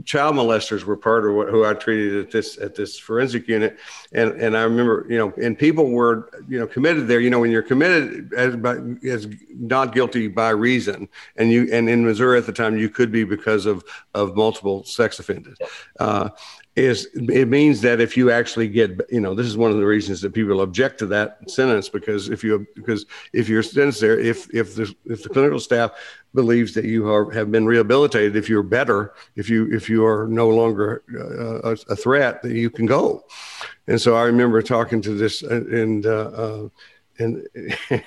child 0.04 0.36
molesters 0.36 0.84
were 0.84 0.96
part 0.96 1.26
of 1.26 1.34
what 1.34 1.48
who 1.48 1.64
I 1.64 1.74
treated 1.74 2.16
at 2.24 2.30
this 2.30 2.58
at 2.58 2.74
this 2.74 2.98
forensic 2.98 3.48
unit, 3.48 3.78
and 4.12 4.32
and 4.32 4.56
I 4.56 4.62
remember 4.62 5.06
you 5.08 5.18
know 5.18 5.32
and 5.42 5.58
people 5.58 5.90
were 5.90 6.30
you 6.48 6.58
know 6.58 6.66
committed 6.66 7.08
there. 7.08 7.20
You 7.20 7.30
know 7.30 7.40
when 7.40 7.50
you're 7.50 7.62
committed 7.62 8.32
as 8.34 8.56
by, 8.56 8.78
as 9.08 9.28
not 9.54 9.94
guilty 9.94 10.28
by 10.28 10.50
reason, 10.50 11.08
and 11.36 11.50
you 11.50 11.68
and 11.72 11.88
in 11.88 12.04
Missouri 12.04 12.38
at 12.38 12.46
the 12.46 12.52
time 12.52 12.76
you 12.76 12.88
could 12.88 13.10
be 13.10 13.24
because 13.24 13.66
of 13.66 13.84
of 14.14 14.36
multiple 14.36 14.84
sex 14.84 15.18
offenders. 15.18 15.58
Uh, 15.98 16.30
is 16.76 17.08
it 17.14 17.48
means 17.48 17.80
that 17.80 18.00
if 18.00 18.16
you 18.16 18.30
actually 18.30 18.68
get 18.68 19.00
you 19.10 19.20
know 19.20 19.34
this 19.34 19.46
is 19.46 19.56
one 19.56 19.72
of 19.72 19.76
the 19.76 19.84
reasons 19.84 20.20
that 20.20 20.32
people 20.32 20.60
object 20.60 20.98
to 20.98 21.06
that 21.06 21.38
sentence 21.50 21.88
because 21.88 22.28
if 22.28 22.44
you 22.44 22.64
because 22.76 23.06
if 23.32 23.48
you're 23.48 23.62
sentenced 23.62 24.00
there 24.00 24.18
if 24.18 24.48
if 24.54 24.76
the 24.76 24.94
if 25.04 25.22
the 25.24 25.28
clinical 25.28 25.58
staff 25.58 25.90
believes 26.32 26.72
that 26.72 26.84
you 26.84 27.10
are 27.10 27.28
have 27.32 27.50
been 27.50 27.66
rehabilitated 27.66 28.36
if 28.36 28.48
you're 28.48 28.62
better 28.62 29.14
if 29.34 29.50
you 29.50 29.68
if 29.72 29.88
you 29.88 30.06
are 30.06 30.28
no 30.28 30.48
longer 30.48 31.02
uh, 31.12 31.70
a, 31.70 31.92
a 31.92 31.96
threat 31.96 32.40
that 32.42 32.52
you 32.52 32.70
can 32.70 32.86
go. 32.86 33.24
And 33.88 34.00
so 34.00 34.14
i 34.14 34.22
remember 34.22 34.62
talking 34.62 35.02
to 35.02 35.14
this 35.14 35.42
uh, 35.42 35.64
and 35.72 36.06
uh, 36.06 36.30
uh, 36.30 36.68
and 37.20 37.46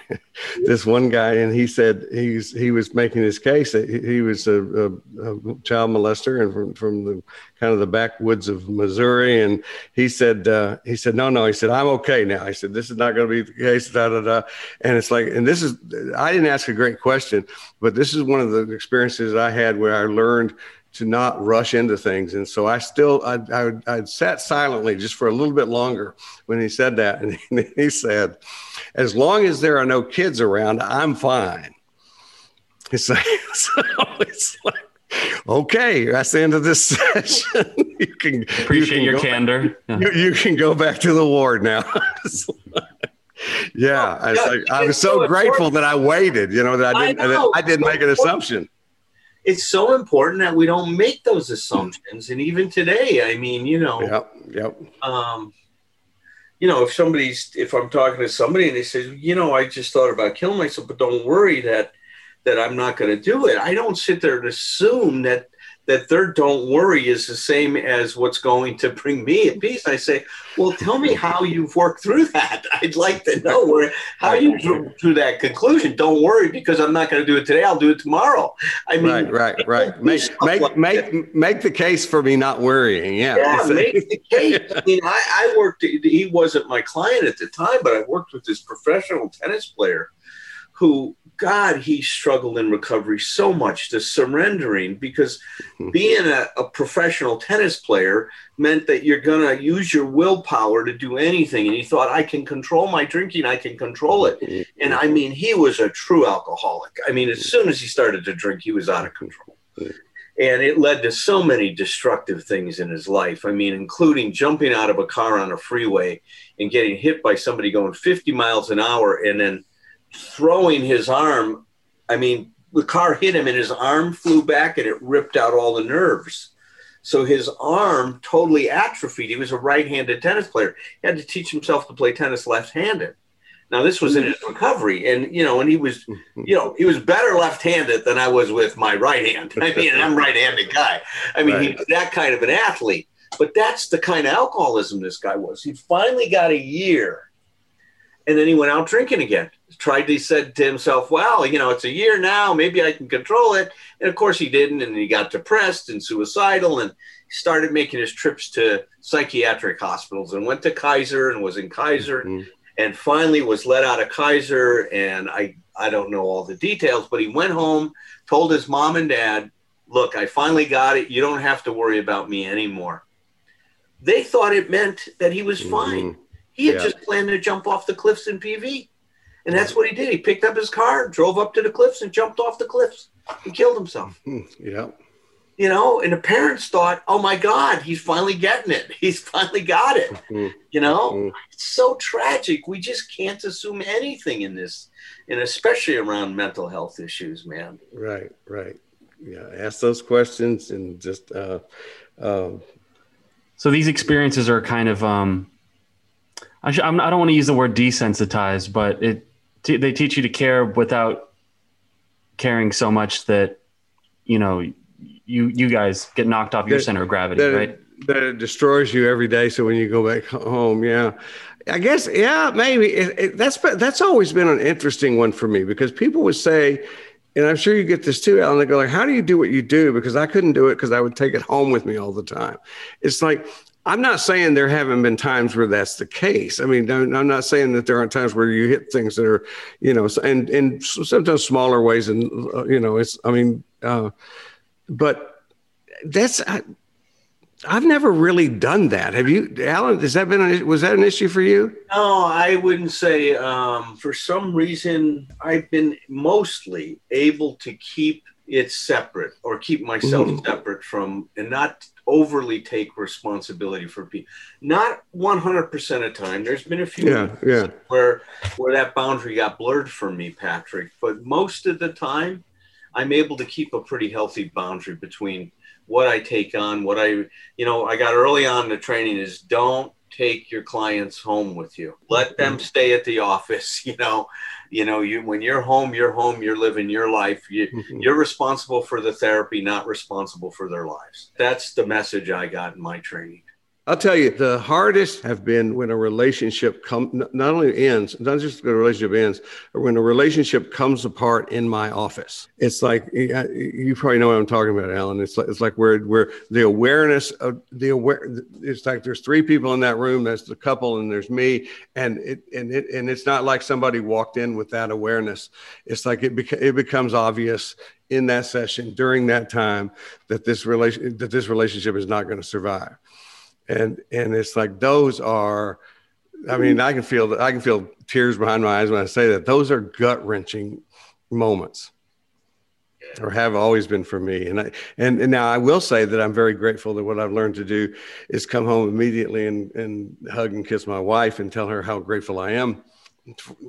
this 0.65 0.85
one 0.85 1.09
guy 1.09 1.33
and 1.35 1.53
he 1.53 1.67
said 1.67 2.05
he's 2.11 2.51
he 2.51 2.71
was 2.71 2.93
making 2.93 3.21
his 3.21 3.39
case 3.39 3.71
that 3.71 3.89
he, 3.89 4.21
was 4.21 4.47
a, 4.47 4.61
a, 4.61 4.87
a 4.87 5.55
child 5.63 5.91
molester 5.91 6.41
and 6.41 6.53
from, 6.53 6.73
from 6.73 7.05
the 7.05 7.23
kind 7.59 7.71
of 7.73 7.79
the 7.79 7.87
backwoods 7.87 8.47
of 8.47 8.67
missouri. 8.67 9.41
And 9.41 9.63
he 9.93 10.09
said 10.09 10.47
uh, 10.47 10.77
he 10.85 10.95
said 10.95 11.15
no 11.15 11.29
no. 11.29 11.45
He 11.45 11.53
said 11.53 11.69
i'm 11.69 11.87
okay 11.87 12.25
now. 12.25 12.45
He 12.45 12.53
said 12.53 12.73
this 12.73 12.89
is 12.89 12.97
not 12.97 13.15
going 13.15 13.27
to 13.27 13.43
be 13.43 13.51
the 13.51 13.57
case 13.57 13.89
da 13.89 14.09
da 14.09 14.21
da. 14.21 14.41
And 14.81 14.97
it's 14.97 15.11
like 15.11 15.27
and 15.27 15.47
this 15.47 15.61
is 15.61 15.77
i 16.17 16.31
didn't 16.31 16.47
ask 16.47 16.67
a 16.67 16.73
great 16.73 16.99
question 16.99 17.45
but 17.79 17.95
this 17.95 18.13
is 18.13 18.23
one 18.23 18.39
of 18.39 18.51
the 18.51 18.71
experiences 18.71 19.35
i 19.35 19.49
had 19.49 19.77
where 19.77 19.95
i 19.95 20.03
learned 20.05 20.53
to 20.93 21.05
not 21.05 21.43
rush 21.43 21.73
into 21.73 21.97
things. 21.97 22.33
And 22.35 22.47
so 22.47 22.67
I 22.67 22.77
still, 22.77 23.21
I, 23.25 23.39
I, 23.53 23.71
I 23.87 24.03
sat 24.05 24.41
silently 24.41 24.95
just 24.95 25.15
for 25.15 25.27
a 25.27 25.31
little 25.31 25.53
bit 25.53 25.67
longer 25.67 26.15
when 26.45 26.61
he 26.61 26.69
said 26.69 26.95
that. 26.97 27.21
And 27.21 27.37
he 27.75 27.89
said, 27.89 28.37
as 28.95 29.15
long 29.15 29.45
as 29.45 29.59
there 29.61 29.77
are 29.77 29.85
no 29.85 30.03
kids 30.03 30.39
around, 30.39 30.81
I'm 30.81 31.15
fine. 31.15 31.73
It's 32.91 33.09
like, 33.09 33.25
so 33.53 33.81
it's 34.19 34.57
like 34.63 34.75
okay, 35.47 36.05
that's 36.05 36.31
the 36.31 36.41
end 36.41 36.53
of 36.53 36.63
this 36.63 36.83
session. 37.13 37.73
you 37.99 38.07
can 38.15 38.43
Appreciate 38.43 38.99
you 39.01 39.11
your 39.11 39.19
can 39.19 39.45
go, 39.45 39.53
candor. 39.57 39.79
Yeah. 39.87 39.97
You, 39.99 40.11
you 40.11 40.31
can 40.33 40.55
go 40.55 40.73
back 40.73 40.99
to 40.99 41.13
the 41.13 41.25
ward 41.25 41.63
now. 41.63 41.83
It's 42.25 42.47
like- 42.71 42.83
yeah, 43.75 44.15
I, 44.21 44.31
was 44.31 44.39
yeah, 44.39 44.45
like, 44.51 44.71
I 44.71 44.85
was 44.85 44.97
so 44.97 45.19
so 45.21 45.27
grateful 45.27 45.69
that 45.71 45.83
I 45.83 45.95
waited. 45.95 46.53
You 46.53 46.63
know 46.63 46.77
that 46.77 46.95
I 46.95 46.99
I 46.99 47.07
didn't. 47.07 47.17
that 47.19 47.27
know. 47.33 47.51
I 47.53 47.61
didn't 47.61 47.85
make 47.85 48.01
an 48.01 48.09
assumption. 48.09 48.69
It's 49.43 49.65
so 49.67 49.93
important 49.95 50.39
that 50.39 50.55
we 50.55 50.65
don't 50.65 50.95
make 50.95 51.23
those 51.23 51.49
assumptions. 51.49 52.29
And 52.29 52.39
even 52.39 52.69
today, 52.69 53.21
I 53.29 53.37
mean, 53.37 53.65
you 53.65 53.79
know, 53.79 54.01
Yep. 54.01 54.33
Yep. 54.51 54.81
um, 55.01 55.53
you 56.59 56.67
know, 56.67 56.83
if 56.83 56.93
somebody's, 56.93 57.51
if 57.55 57.73
I'm 57.73 57.89
talking 57.89 58.21
to 58.21 58.29
somebody 58.29 58.69
and 58.69 58.77
they 58.77 58.83
say, 58.83 59.09
you 59.09 59.35
know, 59.35 59.53
I 59.53 59.67
just 59.67 59.91
thought 59.91 60.09
about 60.13 60.35
killing 60.35 60.57
myself, 60.57 60.87
but 60.87 60.97
don't 60.97 61.25
worry 61.25 61.61
that 61.61 61.91
that 62.45 62.59
I'm 62.59 62.75
not 62.75 62.97
going 62.97 63.09
to 63.15 63.21
do 63.21 63.47
it. 63.47 63.57
I 63.57 63.73
don't 63.73 63.97
sit 63.97 64.21
there 64.21 64.37
and 64.37 64.47
assume 64.47 65.21
that 65.21 65.49
that 65.85 66.07
their 66.07 66.31
don't 66.31 66.69
worry 66.69 67.07
is 67.07 67.27
the 67.27 67.35
same 67.35 67.75
as 67.75 68.15
what's 68.15 68.37
going 68.37 68.77
to 68.77 68.89
bring 68.89 69.23
me 69.25 69.49
a 69.49 69.55
peace. 69.57 69.85
I 69.85 69.97
say, 69.97 70.25
well, 70.57 70.71
tell 70.71 70.97
me 70.97 71.13
how 71.13 71.43
you've 71.43 71.75
worked 71.75 72.01
through 72.03 72.25
that. 72.27 72.63
I'd 72.81 72.95
like 72.95 73.23
to 73.25 73.39
know 73.41 73.65
where 73.65 73.91
how 74.19 74.33
you 74.33 74.57
drew 74.59 74.93
to 75.01 75.13
that 75.15 75.39
conclusion. 75.39 75.95
Don't 75.95 76.23
worry 76.23 76.49
because 76.49 76.79
I'm 76.79 76.93
not 76.93 77.09
going 77.09 77.21
to 77.21 77.25
do 77.25 77.37
it 77.37 77.45
today. 77.45 77.63
I'll 77.63 77.79
do 77.79 77.91
it 77.91 77.99
tomorrow. 77.99 78.55
I 78.87 78.97
mean, 78.97 79.03
Right. 79.03 79.29
Right. 79.29 79.67
Right. 79.67 79.93
Make 80.03 80.21
make 80.41 80.61
like 80.61 80.77
make 80.77 81.35
make 81.35 81.61
the 81.61 81.71
case 81.71 82.05
for 82.05 82.21
me 82.21 82.35
not 82.35 82.61
worrying. 82.61 83.15
Yeah. 83.15 83.35
Yeah, 83.37 83.73
make 83.73 84.09
the 84.09 84.21
case. 84.29 84.71
I 84.75 84.81
mean, 84.85 84.99
I, 85.03 85.51
I 85.53 85.55
worked. 85.57 85.83
He 85.83 86.29
wasn't 86.31 86.67
my 86.67 86.81
client 86.81 87.25
at 87.25 87.37
the 87.37 87.47
time, 87.47 87.79
but 87.83 87.93
I 87.93 88.03
worked 88.07 88.33
with 88.33 88.43
this 88.43 88.61
professional 88.61 89.29
tennis 89.29 89.65
player, 89.67 90.11
who, 90.73 91.15
God, 91.37 91.77
he 91.77 92.01
struggled 92.01 92.57
in 92.57 92.71
recovery 92.71 93.19
so 93.19 93.53
much 93.53 93.89
to 93.89 93.99
surrendering 93.99 94.95
because 94.95 95.39
hmm. 95.77 95.91
being 95.91 96.25
a, 96.25 96.47
a 96.57 96.69
professional 96.69 97.37
tennis 97.37 97.79
player 97.79 98.29
meant 98.57 98.87
that 98.87 99.03
you're 99.03 99.21
gonna 99.21 99.53
use 99.53 99.93
your 99.93 100.05
willpower 100.05 100.83
to 100.83 100.97
do 100.97 101.17
anything. 101.17 101.67
And 101.67 101.75
he 101.75 101.83
thought, 101.83 102.09
I 102.09 102.23
can 102.23 102.45
control 102.45 102.87
my 102.87 103.05
drinking, 103.05 103.45
I 103.45 103.55
can 103.55 103.77
control 103.77 104.25
it. 104.25 104.67
And 104.81 104.93
I 104.93 105.07
mean, 105.07 105.31
he 105.31 105.53
was 105.53 105.79
a 105.79 105.89
true 105.89 106.27
alcoholic. 106.27 106.97
I 107.07 107.11
mean, 107.11 107.29
as 107.29 107.39
hmm. 107.39 107.49
soon 107.49 107.69
as 107.69 107.79
he 107.79 107.87
started 107.87 108.25
to 108.25 108.33
drink, 108.33 108.61
he 108.63 108.71
was 108.71 108.89
out 108.89 109.05
of 109.05 109.13
hmm. 109.13 109.25
control. 109.25 109.57
And 110.39 110.63
it 110.63 110.79
led 110.79 111.03
to 111.03 111.11
so 111.11 111.43
many 111.43 111.75
destructive 111.75 112.43
things 112.43 112.79
in 112.79 112.89
his 112.89 113.07
life. 113.07 113.45
I 113.45 113.51
mean, 113.51 113.75
including 113.75 114.33
jumping 114.33 114.73
out 114.73 114.89
of 114.89 114.97
a 114.97 115.05
car 115.05 115.37
on 115.37 115.51
a 115.51 115.57
freeway 115.57 116.21
and 116.59 116.71
getting 116.71 116.97
hit 116.97 117.21
by 117.21 117.35
somebody 117.35 117.69
going 117.69 117.93
50 117.93 118.31
miles 118.31 118.71
an 118.71 118.79
hour 118.79 119.23
and 119.23 119.39
then 119.39 119.63
throwing 120.13 120.81
his 120.81 121.09
arm. 121.09 121.65
I 122.09 122.17
mean, 122.17 122.51
the 122.71 122.83
car 122.83 123.13
hit 123.13 123.35
him 123.35 123.47
and 123.47 123.57
his 123.57 123.71
arm 123.71 124.13
flew 124.13 124.43
back 124.43 124.77
and 124.77 124.87
it 124.87 125.01
ripped 125.01 125.37
out 125.37 125.53
all 125.53 125.75
the 125.75 125.83
nerves. 125.83 126.49
So 127.01 127.25
his 127.25 127.49
arm 127.59 128.19
totally 128.23 128.69
atrophied. 128.69 129.29
He 129.29 129.35
was 129.35 129.51
a 129.51 129.57
right 129.57 129.87
handed 129.87 130.21
tennis 130.21 130.47
player. 130.47 130.75
He 131.01 131.07
had 131.07 131.17
to 131.17 131.23
teach 131.23 131.51
himself 131.51 131.87
to 131.87 131.93
play 131.93 132.13
tennis 132.13 132.47
left 132.47 132.73
handed. 132.73 133.15
Now, 133.69 133.81
this 133.81 134.01
was 134.01 134.15
in 134.15 134.23
his 134.23 134.41
recovery. 134.47 135.11
And, 135.11 135.35
you 135.35 135.43
know, 135.43 135.59
and 135.59 135.69
he 135.69 135.77
was, 135.77 136.05
you 136.35 136.55
know, 136.55 136.75
he 136.77 136.85
was 136.85 136.99
better 136.99 137.35
left 137.35 137.61
handed 137.63 138.05
than 138.05 138.17
I 138.17 138.27
was 138.27 138.51
with 138.51 138.77
my 138.77 138.95
right 138.95 139.25
hand. 139.35 139.53
I 139.61 139.73
mean, 139.73 139.93
I'm 139.95 140.15
right 140.15 140.35
handed 140.35 140.71
guy. 140.73 141.01
I 141.35 141.43
mean, 141.43 141.59
he 141.59 141.67
Right. 141.69 141.77
was 141.79 141.87
that 141.89 142.11
kind 142.11 142.33
of 142.33 142.43
an 142.43 142.51
athlete. 142.51 143.07
But 143.39 143.53
that's 143.55 143.89
the 143.89 143.97
kind 143.97 144.27
of 144.27 144.33
alcoholism 144.33 145.01
this 145.01 145.17
guy 145.17 145.35
was. 145.35 145.63
He 145.63 145.73
finally 145.73 146.29
got 146.29 146.51
a 146.51 146.57
year 146.57 147.31
and 148.27 148.37
then 148.37 148.47
he 148.47 148.53
went 148.53 148.71
out 148.71 148.87
drinking 148.87 149.21
again. 149.21 149.49
Tried 149.77 150.03
to, 150.03 150.13
he 150.13 150.19
said 150.19 150.55
to 150.55 150.63
himself, 150.65 151.09
well, 151.11 151.45
you 151.45 151.57
know, 151.59 151.69
it's 151.69 151.83
a 151.85 151.89
year 151.89 152.19
now. 152.19 152.53
Maybe 152.53 152.81
I 152.83 152.91
can 152.91 153.07
control 153.07 153.53
it. 153.55 153.71
And 153.99 154.09
of 154.09 154.15
course 154.15 154.37
he 154.39 154.49
didn't. 154.49 154.81
And 154.81 154.95
he 154.95 155.07
got 155.07 155.31
depressed 155.31 155.89
and 155.89 156.03
suicidal 156.03 156.79
and 156.79 156.93
started 157.29 157.71
making 157.71 157.99
his 157.99 158.11
trips 158.13 158.49
to 158.51 158.85
psychiatric 159.01 159.79
hospitals 159.79 160.33
and 160.33 160.45
went 160.45 160.61
to 160.63 160.71
Kaiser 160.71 161.31
and 161.31 161.41
was 161.41 161.57
in 161.57 161.69
Kaiser 161.69 162.23
Mhm. 162.23 162.47
and 162.77 162.97
finally 162.97 163.41
was 163.41 163.65
let 163.65 163.83
out 163.83 164.01
of 164.01 164.09
Kaiser. 164.09 164.87
And 164.91 165.29
I, 165.29 165.55
I 165.75 165.89
don't 165.89 166.11
know 166.11 166.21
all 166.23 166.43
the 166.43 166.55
details, 166.55 167.07
but 167.09 167.19
he 167.19 167.27
went 167.27 167.51
home, 167.51 167.93
told 168.27 168.51
his 168.51 168.67
mom 168.69 168.95
and 168.95 169.09
dad, 169.09 169.51
look, 169.87 170.15
I 170.15 170.25
finally 170.25 170.65
got 170.65 170.97
it. 170.97 171.09
You 171.09 171.21
don't 171.21 171.41
have 171.41 171.63
to 171.63 171.73
worry 171.73 171.99
about 171.99 172.29
me 172.29 172.45
anymore. 172.45 173.05
They 174.01 174.23
thought 174.23 174.53
it 174.55 174.69
meant 174.69 175.07
that 175.19 175.33
he 175.33 175.43
was 175.43 175.61
fine. 175.61 176.17
He 176.51 176.67
had 176.67 176.75
Yeah. 176.75 176.83
just 176.83 177.01
planned 177.01 177.29
to 177.29 177.39
jump 177.39 177.67
off 177.67 177.85
the 177.87 177.95
cliffs 177.95 178.27
in 178.27 178.39
PV. 178.39 178.89
And 179.45 179.55
that's 179.55 179.75
what 179.75 179.87
he 179.89 179.95
did. 179.95 180.09
He 180.11 180.17
picked 180.19 180.45
up 180.45 180.55
his 180.55 180.69
car, 180.69 181.07
drove 181.09 181.37
up 181.37 181.53
to 181.55 181.61
the 181.61 181.69
cliffs, 181.69 182.01
and 182.01 182.11
jumped 182.13 182.39
off 182.39 182.57
the 182.57 182.65
cliffs. 182.65 183.09
He 183.43 183.51
killed 183.51 183.77
himself. 183.77 184.19
Yeah. 184.59 184.87
You 185.57 185.69
know, 185.69 186.01
and 186.01 186.11
the 186.13 186.17
parents 186.17 186.67
thought, 186.69 187.03
oh 187.07 187.19
my 187.19 187.35
God, 187.35 187.81
he's 187.83 188.01
finally 188.01 188.33
getting 188.33 188.71
it. 188.71 188.91
He's 188.99 189.19
finally 189.19 189.61
got 189.61 189.97
it. 189.97 190.11
Mhm. 190.31 190.51
You 190.71 190.81
know, 190.81 191.31
it's 191.51 191.63
so 191.65 191.93
tragic. 191.95 192.67
We 192.67 192.79
just 192.79 193.15
can't 193.15 193.43
assume 193.43 193.81
anything 193.85 194.41
in 194.41 194.55
this, 194.55 194.89
and 195.29 195.39
especially 195.39 195.97
around 195.97 196.35
mental 196.35 196.67
health 196.69 196.99
issues, 196.99 197.45
man. 197.45 197.79
Right. 197.93 198.31
Right. 198.47 198.77
Yeah. 199.23 199.43
Ask 199.55 199.79
those 199.79 200.01
questions 200.01 200.71
and 200.71 200.99
just, 200.99 201.31
uh, 201.31 201.59
um, 202.19 202.61
So 203.57 203.69
these 203.69 203.87
experiences 203.87 204.49
are 204.49 204.61
kind 204.61 204.89
of 204.89 205.03
um, 205.03 205.51
I, 206.63 206.71
sh- 206.71 206.79
I'm, 206.83 206.99
I 206.99 207.09
don't 207.09 207.19
want 207.19 207.29
to 207.29 207.35
use 207.35 207.47
the 207.47 207.53
word 207.53 207.75
desensitized, 207.75 208.73
but 208.73 209.03
it 209.03 209.27
t- 209.63 209.77
they 209.77 209.91
teach 209.91 210.15
you 210.17 210.23
to 210.23 210.29
care 210.29 210.63
without 210.65 211.31
caring 212.37 212.71
so 212.71 212.91
much 212.91 213.25
that 213.25 213.59
you 214.25 214.39
know 214.39 214.59
you 215.25 215.47
you 215.47 215.69
guys 215.69 216.09
get 216.15 216.27
knocked 216.27 216.55
off 216.55 216.67
your 216.67 216.77
That- 216.77 216.83
center 216.85 217.03
of 217.03 217.07
gravity, 217.09 217.41
that, 217.41 217.55
right? 217.55 217.79
that 218.07 218.23
it 218.23 218.37
destroys 218.37 218.93
you 218.93 219.09
every 219.09 219.27
day. 219.27 219.49
So 219.49 219.65
when 219.65 219.75
you 219.75 219.87
go 219.89 220.05
back 220.07 220.25
home, 220.25 220.83
yeah, 220.83 221.13
I 221.67 221.79
guess, 221.79 222.09
yeah, 222.11 222.51
maybe 222.53 222.87
it, 222.87 223.19
it, 223.19 223.37
that's 223.37 223.57
that's 223.57 224.01
always 224.01 224.33
been 224.33 224.47
an 224.47 224.59
interesting 224.59 225.17
one 225.17 225.31
for 225.31 225.47
me 225.47 225.63
because 225.63 225.91
people 225.91 226.21
would 226.23 226.35
say, 226.35 226.85
and 227.35 227.45
I'm 227.45 227.55
sure 227.55 227.73
you 227.75 227.83
get 227.85 228.03
this 228.03 228.19
too, 228.19 228.41
Allen. 228.41 228.59
They 228.59 228.65
go 228.65 228.77
like, 228.77 228.89
"How 228.89 229.05
do 229.05 229.13
you 229.13 229.21
do 229.21 229.37
what 229.37 229.49
you 229.51 229.61
do?" 229.61 229.93
Because 229.93 230.15
I 230.15 230.25
couldn't 230.27 230.53
do 230.53 230.67
it 230.67 230.75
because 230.75 230.91
I 230.91 230.99
would 231.01 231.15
take 231.15 231.33
it 231.33 231.41
home 231.43 231.71
with 231.71 231.85
me 231.85 231.97
all 231.97 232.11
the 232.11 232.23
time. 232.23 232.57
It's 233.01 233.21
like. 233.21 233.45
I'm 233.85 234.01
not 234.01 234.21
saying 234.21 234.53
there 234.53 234.69
haven't 234.69 235.01
been 235.01 235.17
times 235.17 235.55
where 235.55 235.67
that's 235.67 235.97
the 235.97 236.05
case. 236.05 236.61
I 236.61 236.65
mean, 236.65 236.89
I'm 236.89 237.27
not 237.27 237.43
saying 237.43 237.73
that 237.73 237.85
there 237.85 237.97
aren't 237.97 238.13
times 238.13 238.33
where 238.33 238.49
you 238.49 238.69
hit 238.69 238.91
things 238.91 239.17
that 239.17 239.25
are, 239.25 239.45
you 239.81 239.93
know, 239.93 240.07
and 240.23 240.49
and 240.49 240.81
sometimes 240.83 241.43
smaller 241.45 241.81
ways, 241.81 242.07
and 242.07 242.31
uh, 242.53 242.65
you 242.65 242.79
know, 242.79 242.97
it's. 242.97 243.17
I 243.25 243.31
mean, 243.31 243.63
uh, 243.81 244.11
but 244.87 245.41
that's 246.05 246.41
I, 246.47 246.61
I've 247.67 247.83
never 247.83 248.09
really 248.11 248.47
done 248.47 248.87
that. 248.89 249.13
Have 249.13 249.27
you, 249.27 249.53
Allen? 249.59 249.99
Has 249.99 250.13
that 250.13 250.29
been 250.29 250.41
an, 250.41 250.65
was 250.65 250.81
that 250.81 250.93
an 250.93 251.03
issue 251.03 251.27
for 251.27 251.41
you? 251.41 251.75
No, 251.93 252.23
I 252.25 252.55
wouldn't 252.55 252.91
say. 252.91 253.35
Um, 253.35 253.97
for 253.97 254.13
some 254.13 254.55
reason, 254.55 255.27
I've 255.41 255.69
been 255.71 255.97
mostly 256.07 256.99
able 257.11 257.55
to 257.55 257.73
keep 257.73 258.23
it 258.47 258.71
separate 258.71 259.33
or 259.43 259.57
keep 259.57 259.81
myself 259.81 260.27
Mhm. 260.27 260.45
separate 260.45 260.83
from 260.83 261.29
and 261.37 261.49
not 261.49 261.85
overly 262.07 262.61
take 262.61 262.97
responsibility 262.97 263.87
for 263.87 264.05
people. 264.05 264.31
Not 264.61 265.03
100% 265.15 265.95
of 265.95 266.01
the 266.01 266.09
time. 266.11 266.43
There's 266.43 266.63
been 266.63 266.81
a 266.81 266.85
few 266.85 267.09
Yeah, 267.09 267.35
yeah. 267.45 267.67
where 267.87 268.21
where 268.57 268.73
that 268.73 268.95
boundary 268.95 269.35
got 269.35 269.57
blurred 269.57 269.89
for 269.89 270.11
me, 270.11 270.31
Patrick. 270.31 270.91
But 271.01 271.25
most 271.25 271.65
of 271.65 271.79
the 271.79 271.93
time, 271.93 272.43
I'm 272.93 273.11
able 273.11 273.37
to 273.37 273.45
keep 273.45 273.73
a 273.73 273.81
pretty 273.81 274.09
healthy 274.09 274.51
boundary 274.53 274.95
between 274.95 275.51
what 275.85 276.07
I 276.07 276.19
take 276.19 276.55
on, 276.55 276.83
what 276.83 276.99
I, 276.99 277.25
you 277.57 277.65
know, 277.65 277.85
I 277.85 277.97
got 277.97 278.13
early 278.13 278.45
on 278.45 278.65
in 278.65 278.69
the 278.69 278.77
training 278.77 279.17
is 279.17 279.39
don't 279.39 279.91
take 280.09 280.51
your 280.51 280.63
clients 280.63 281.19
home 281.19 281.55
with 281.55 281.77
you. 281.77 281.97
Let 282.09 282.37
them 282.37 282.53
mm-hmm. 282.53 282.63
stay 282.63 282.93
at 282.93 283.03
the 283.03 283.19
office. 283.19 283.85
You 283.93 283.97
know, 283.97 284.27
you 284.73 284.85
know, 284.85 285.01
you 285.01 285.21
when 285.21 285.43
you're 285.43 285.61
home, 285.61 285.93
you're 285.93 286.11
home. 286.11 286.41
You're 286.41 286.57
living 286.57 286.89
your 286.89 287.07
life. 287.07 287.45
You, 287.49 287.67
mm-hmm. 287.67 287.99
you're 287.99 288.17
responsible 288.17 288.81
for 288.81 289.01
the 289.01 289.13
therapy, 289.13 289.61
not 289.61 289.85
responsible 289.85 290.49
for 290.49 290.67
their 290.67 290.87
lives. 290.87 291.31
That's 291.37 291.75
the 291.75 291.85
message 291.85 292.31
I 292.31 292.47
got 292.47 292.75
in 292.75 292.81
my 292.81 292.97
training. 292.97 293.43
I'll 293.85 293.97
tell 293.97 294.15
you, 294.15 294.29
the 294.29 294.59
hardest 294.59 295.23
have 295.23 295.43
been 295.43 295.75
when 295.75 295.91
a 295.91 295.97
relationship 295.97 296.85
come 296.85 297.25
not 297.33 297.53
only 297.53 297.85
ends, 297.85 298.17
not 298.17 298.39
just 298.39 298.63
the 298.63 298.73
relationship 298.73 299.13
ends, 299.13 299.41
but 299.73 299.81
when 299.81 299.97
a 299.97 300.01
relationship 300.01 300.71
comes 300.71 301.03
apart 301.03 301.51
in 301.51 301.67
my 301.67 301.91
office. 301.91 302.47
It's 302.59 302.81
like 302.81 303.09
you 303.11 303.93
probably 303.97 304.19
know 304.19 304.29
what 304.29 304.37
I'm 304.37 304.45
talking 304.45 304.77
about, 304.77 304.89
Allen. 304.89 305.19
It's 305.19 305.37
like 305.37 305.49
it's 305.49 305.59
like 305.59 305.73
where 305.73 305.99
where 305.99 306.31
the 306.49 306.61
awareness 306.61 307.31
of 307.31 307.61
the 307.73 307.89
aware. 307.89 308.25
It's 308.61 308.85
like 308.85 309.03
there's 309.03 309.19
three 309.19 309.41
people 309.41 309.73
in 309.73 309.81
that 309.81 309.97
room. 309.97 310.23
There's 310.23 310.43
the 310.43 310.55
couple, 310.55 310.99
and 310.99 311.11
there's 311.11 311.29
me, 311.29 311.67
and 311.97 312.19
it 312.19 312.43
and 312.55 312.71
it 312.71 312.89
and 312.89 313.09
it's 313.09 313.25
not 313.25 313.43
like 313.43 313.61
somebody 313.61 313.99
walked 313.99 314.37
in 314.37 314.55
with 314.55 314.69
that 314.69 314.91
awareness. 314.91 315.49
It's 315.85 316.05
like 316.05 316.23
it 316.23 316.37
beca- 316.37 316.61
it 316.61 316.75
becomes 316.75 317.13
obvious 317.13 317.75
in 318.09 318.27
that 318.27 318.45
session 318.45 318.93
during 318.93 319.27
that 319.27 319.49
time 319.49 319.91
that 320.29 320.45
this 320.45 320.65
relation 320.65 321.17
that 321.17 321.31
this 321.31 321.49
relationship 321.49 321.97
is 321.97 322.07
not 322.07 322.27
going 322.27 322.37
to 322.37 322.47
survive 322.47 322.95
and 323.67 324.01
and 324.11 324.35
it's 324.35 324.55
like 324.55 324.79
those 324.79 325.19
are 325.19 325.79
i 326.49 326.57
mean 326.57 326.79
i 326.79 326.91
can 326.91 327.01
feel 327.01 327.39
i 327.41 327.51
can 327.51 327.61
feel 327.61 327.87
tears 328.07 328.37
behind 328.37 328.63
my 328.63 328.81
eyes 328.81 328.89
when 328.89 329.01
i 329.01 329.05
say 329.05 329.29
that. 329.29 329.45
Those 329.45 329.71
are 329.71 329.79
gut 329.79 330.25
wrenching 330.25 330.81
moments 331.31 331.91
or 333.21 333.29
have 333.29 333.55
always 333.55 333.87
been 333.87 334.03
for 334.03 334.19
me. 334.19 334.47
And 334.47 334.59
i 334.59 334.71
and, 334.97 335.21
and 335.21 335.31
now 335.31 335.47
i 335.47 335.57
will 335.57 335.81
say 335.81 336.05
that 336.05 336.21
i'm 336.21 336.33
very 336.33 336.53
grateful 336.53 336.93
that 336.95 337.03
what 337.03 337.19
i've 337.19 337.31
learned 337.31 337.55
to 337.55 337.65
do 337.65 337.93
is 338.29 338.45
come 338.45 338.65
home 338.65 338.89
immediately 338.89 339.47
and 339.47 339.71
and 339.75 340.15
hug 340.31 340.53
and 340.53 340.67
kiss 340.67 340.87
my 340.87 340.99
wife 340.99 341.39
and 341.39 341.51
tell 341.51 341.67
her 341.67 341.81
how 341.81 341.99
grateful 341.99 342.39
i 342.39 342.51
am 342.51 342.83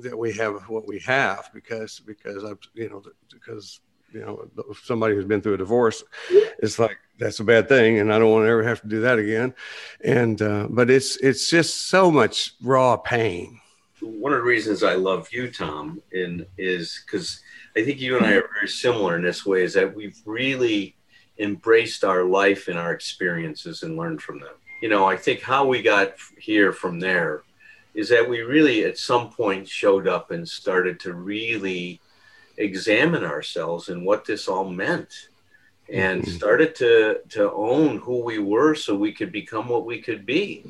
that 0.01 0.17
we 0.17 0.33
have 0.33 0.63
what 0.67 0.87
we 0.87 0.99
have 0.99 1.49
because 1.53 2.01
because 2.01 2.43
i've 2.43 2.59
you 2.73 2.89
know 2.89 3.01
because 3.31 3.79
you 4.11 4.19
know 4.21 4.47
somebody 4.83 5.15
who's 5.15 5.25
been 5.25 5.41
through 5.41 5.53
a 5.53 5.57
divorce 5.57 6.03
it's 6.59 6.77
like 6.79 6.97
that's 7.19 7.39
a 7.39 7.43
bad 7.43 7.67
thing 7.67 7.99
and 7.99 8.13
i 8.13 8.19
don't 8.19 8.31
want 8.31 8.45
to 8.45 8.49
ever 8.49 8.63
have 8.63 8.81
to 8.81 8.87
do 8.87 9.01
that 9.01 9.19
again 9.19 9.53
and 10.03 10.41
uh, 10.41 10.67
but 10.69 10.89
it's 10.89 11.17
it's 11.17 11.49
just 11.49 11.87
so 11.87 12.11
much 12.11 12.53
raw 12.61 12.97
pain 12.97 13.59
one 14.05 14.33
of 14.33 14.39
the 14.39 14.45
reasons 14.45 14.83
I 14.83 14.93
love 14.93 15.27
you, 15.31 15.49
Tom, 15.49 16.01
in 16.11 16.45
is 16.57 17.03
because 17.05 17.41
I 17.75 17.83
think 17.83 17.99
you 17.99 18.17
and 18.17 18.25
I 18.25 18.33
are 18.33 18.49
very 18.53 18.67
similar 18.67 19.15
in 19.15 19.23
this 19.23 19.45
way. 19.45 19.63
Is 19.63 19.73
that 19.73 19.95
we've 19.95 20.19
really 20.25 20.95
embraced 21.39 22.03
our 22.03 22.23
life 22.23 22.67
and 22.67 22.77
our 22.77 22.93
experiences 22.93 23.83
and 23.83 23.97
learned 23.97 24.21
from 24.21 24.39
them. 24.39 24.53
You 24.81 24.89
know, 24.89 25.05
I 25.05 25.17
think 25.17 25.41
how 25.41 25.65
we 25.65 25.81
got 25.81 26.13
here 26.39 26.71
from 26.71 26.99
there 26.99 27.43
is 27.93 28.09
that 28.09 28.27
we 28.27 28.41
really, 28.41 28.83
at 28.83 28.97
some 28.97 29.29
point, 29.29 29.67
showed 29.67 30.07
up 30.07 30.31
and 30.31 30.47
started 30.47 30.99
to 31.01 31.13
really 31.13 31.99
examine 32.57 33.23
ourselves 33.23 33.89
and 33.89 34.05
what 34.05 34.25
this 34.25 34.47
all 34.47 34.69
meant, 34.69 35.29
and 35.89 36.23
Mhm. 36.23 36.27
started 36.27 36.75
to 36.75 37.19
to 37.29 37.51
own 37.51 37.97
who 37.99 38.23
we 38.23 38.39
were, 38.39 38.75
so 38.75 38.95
we 38.95 39.13
could 39.13 39.31
become 39.31 39.69
what 39.69 39.85
we 39.85 40.01
could 40.01 40.25
be. 40.25 40.65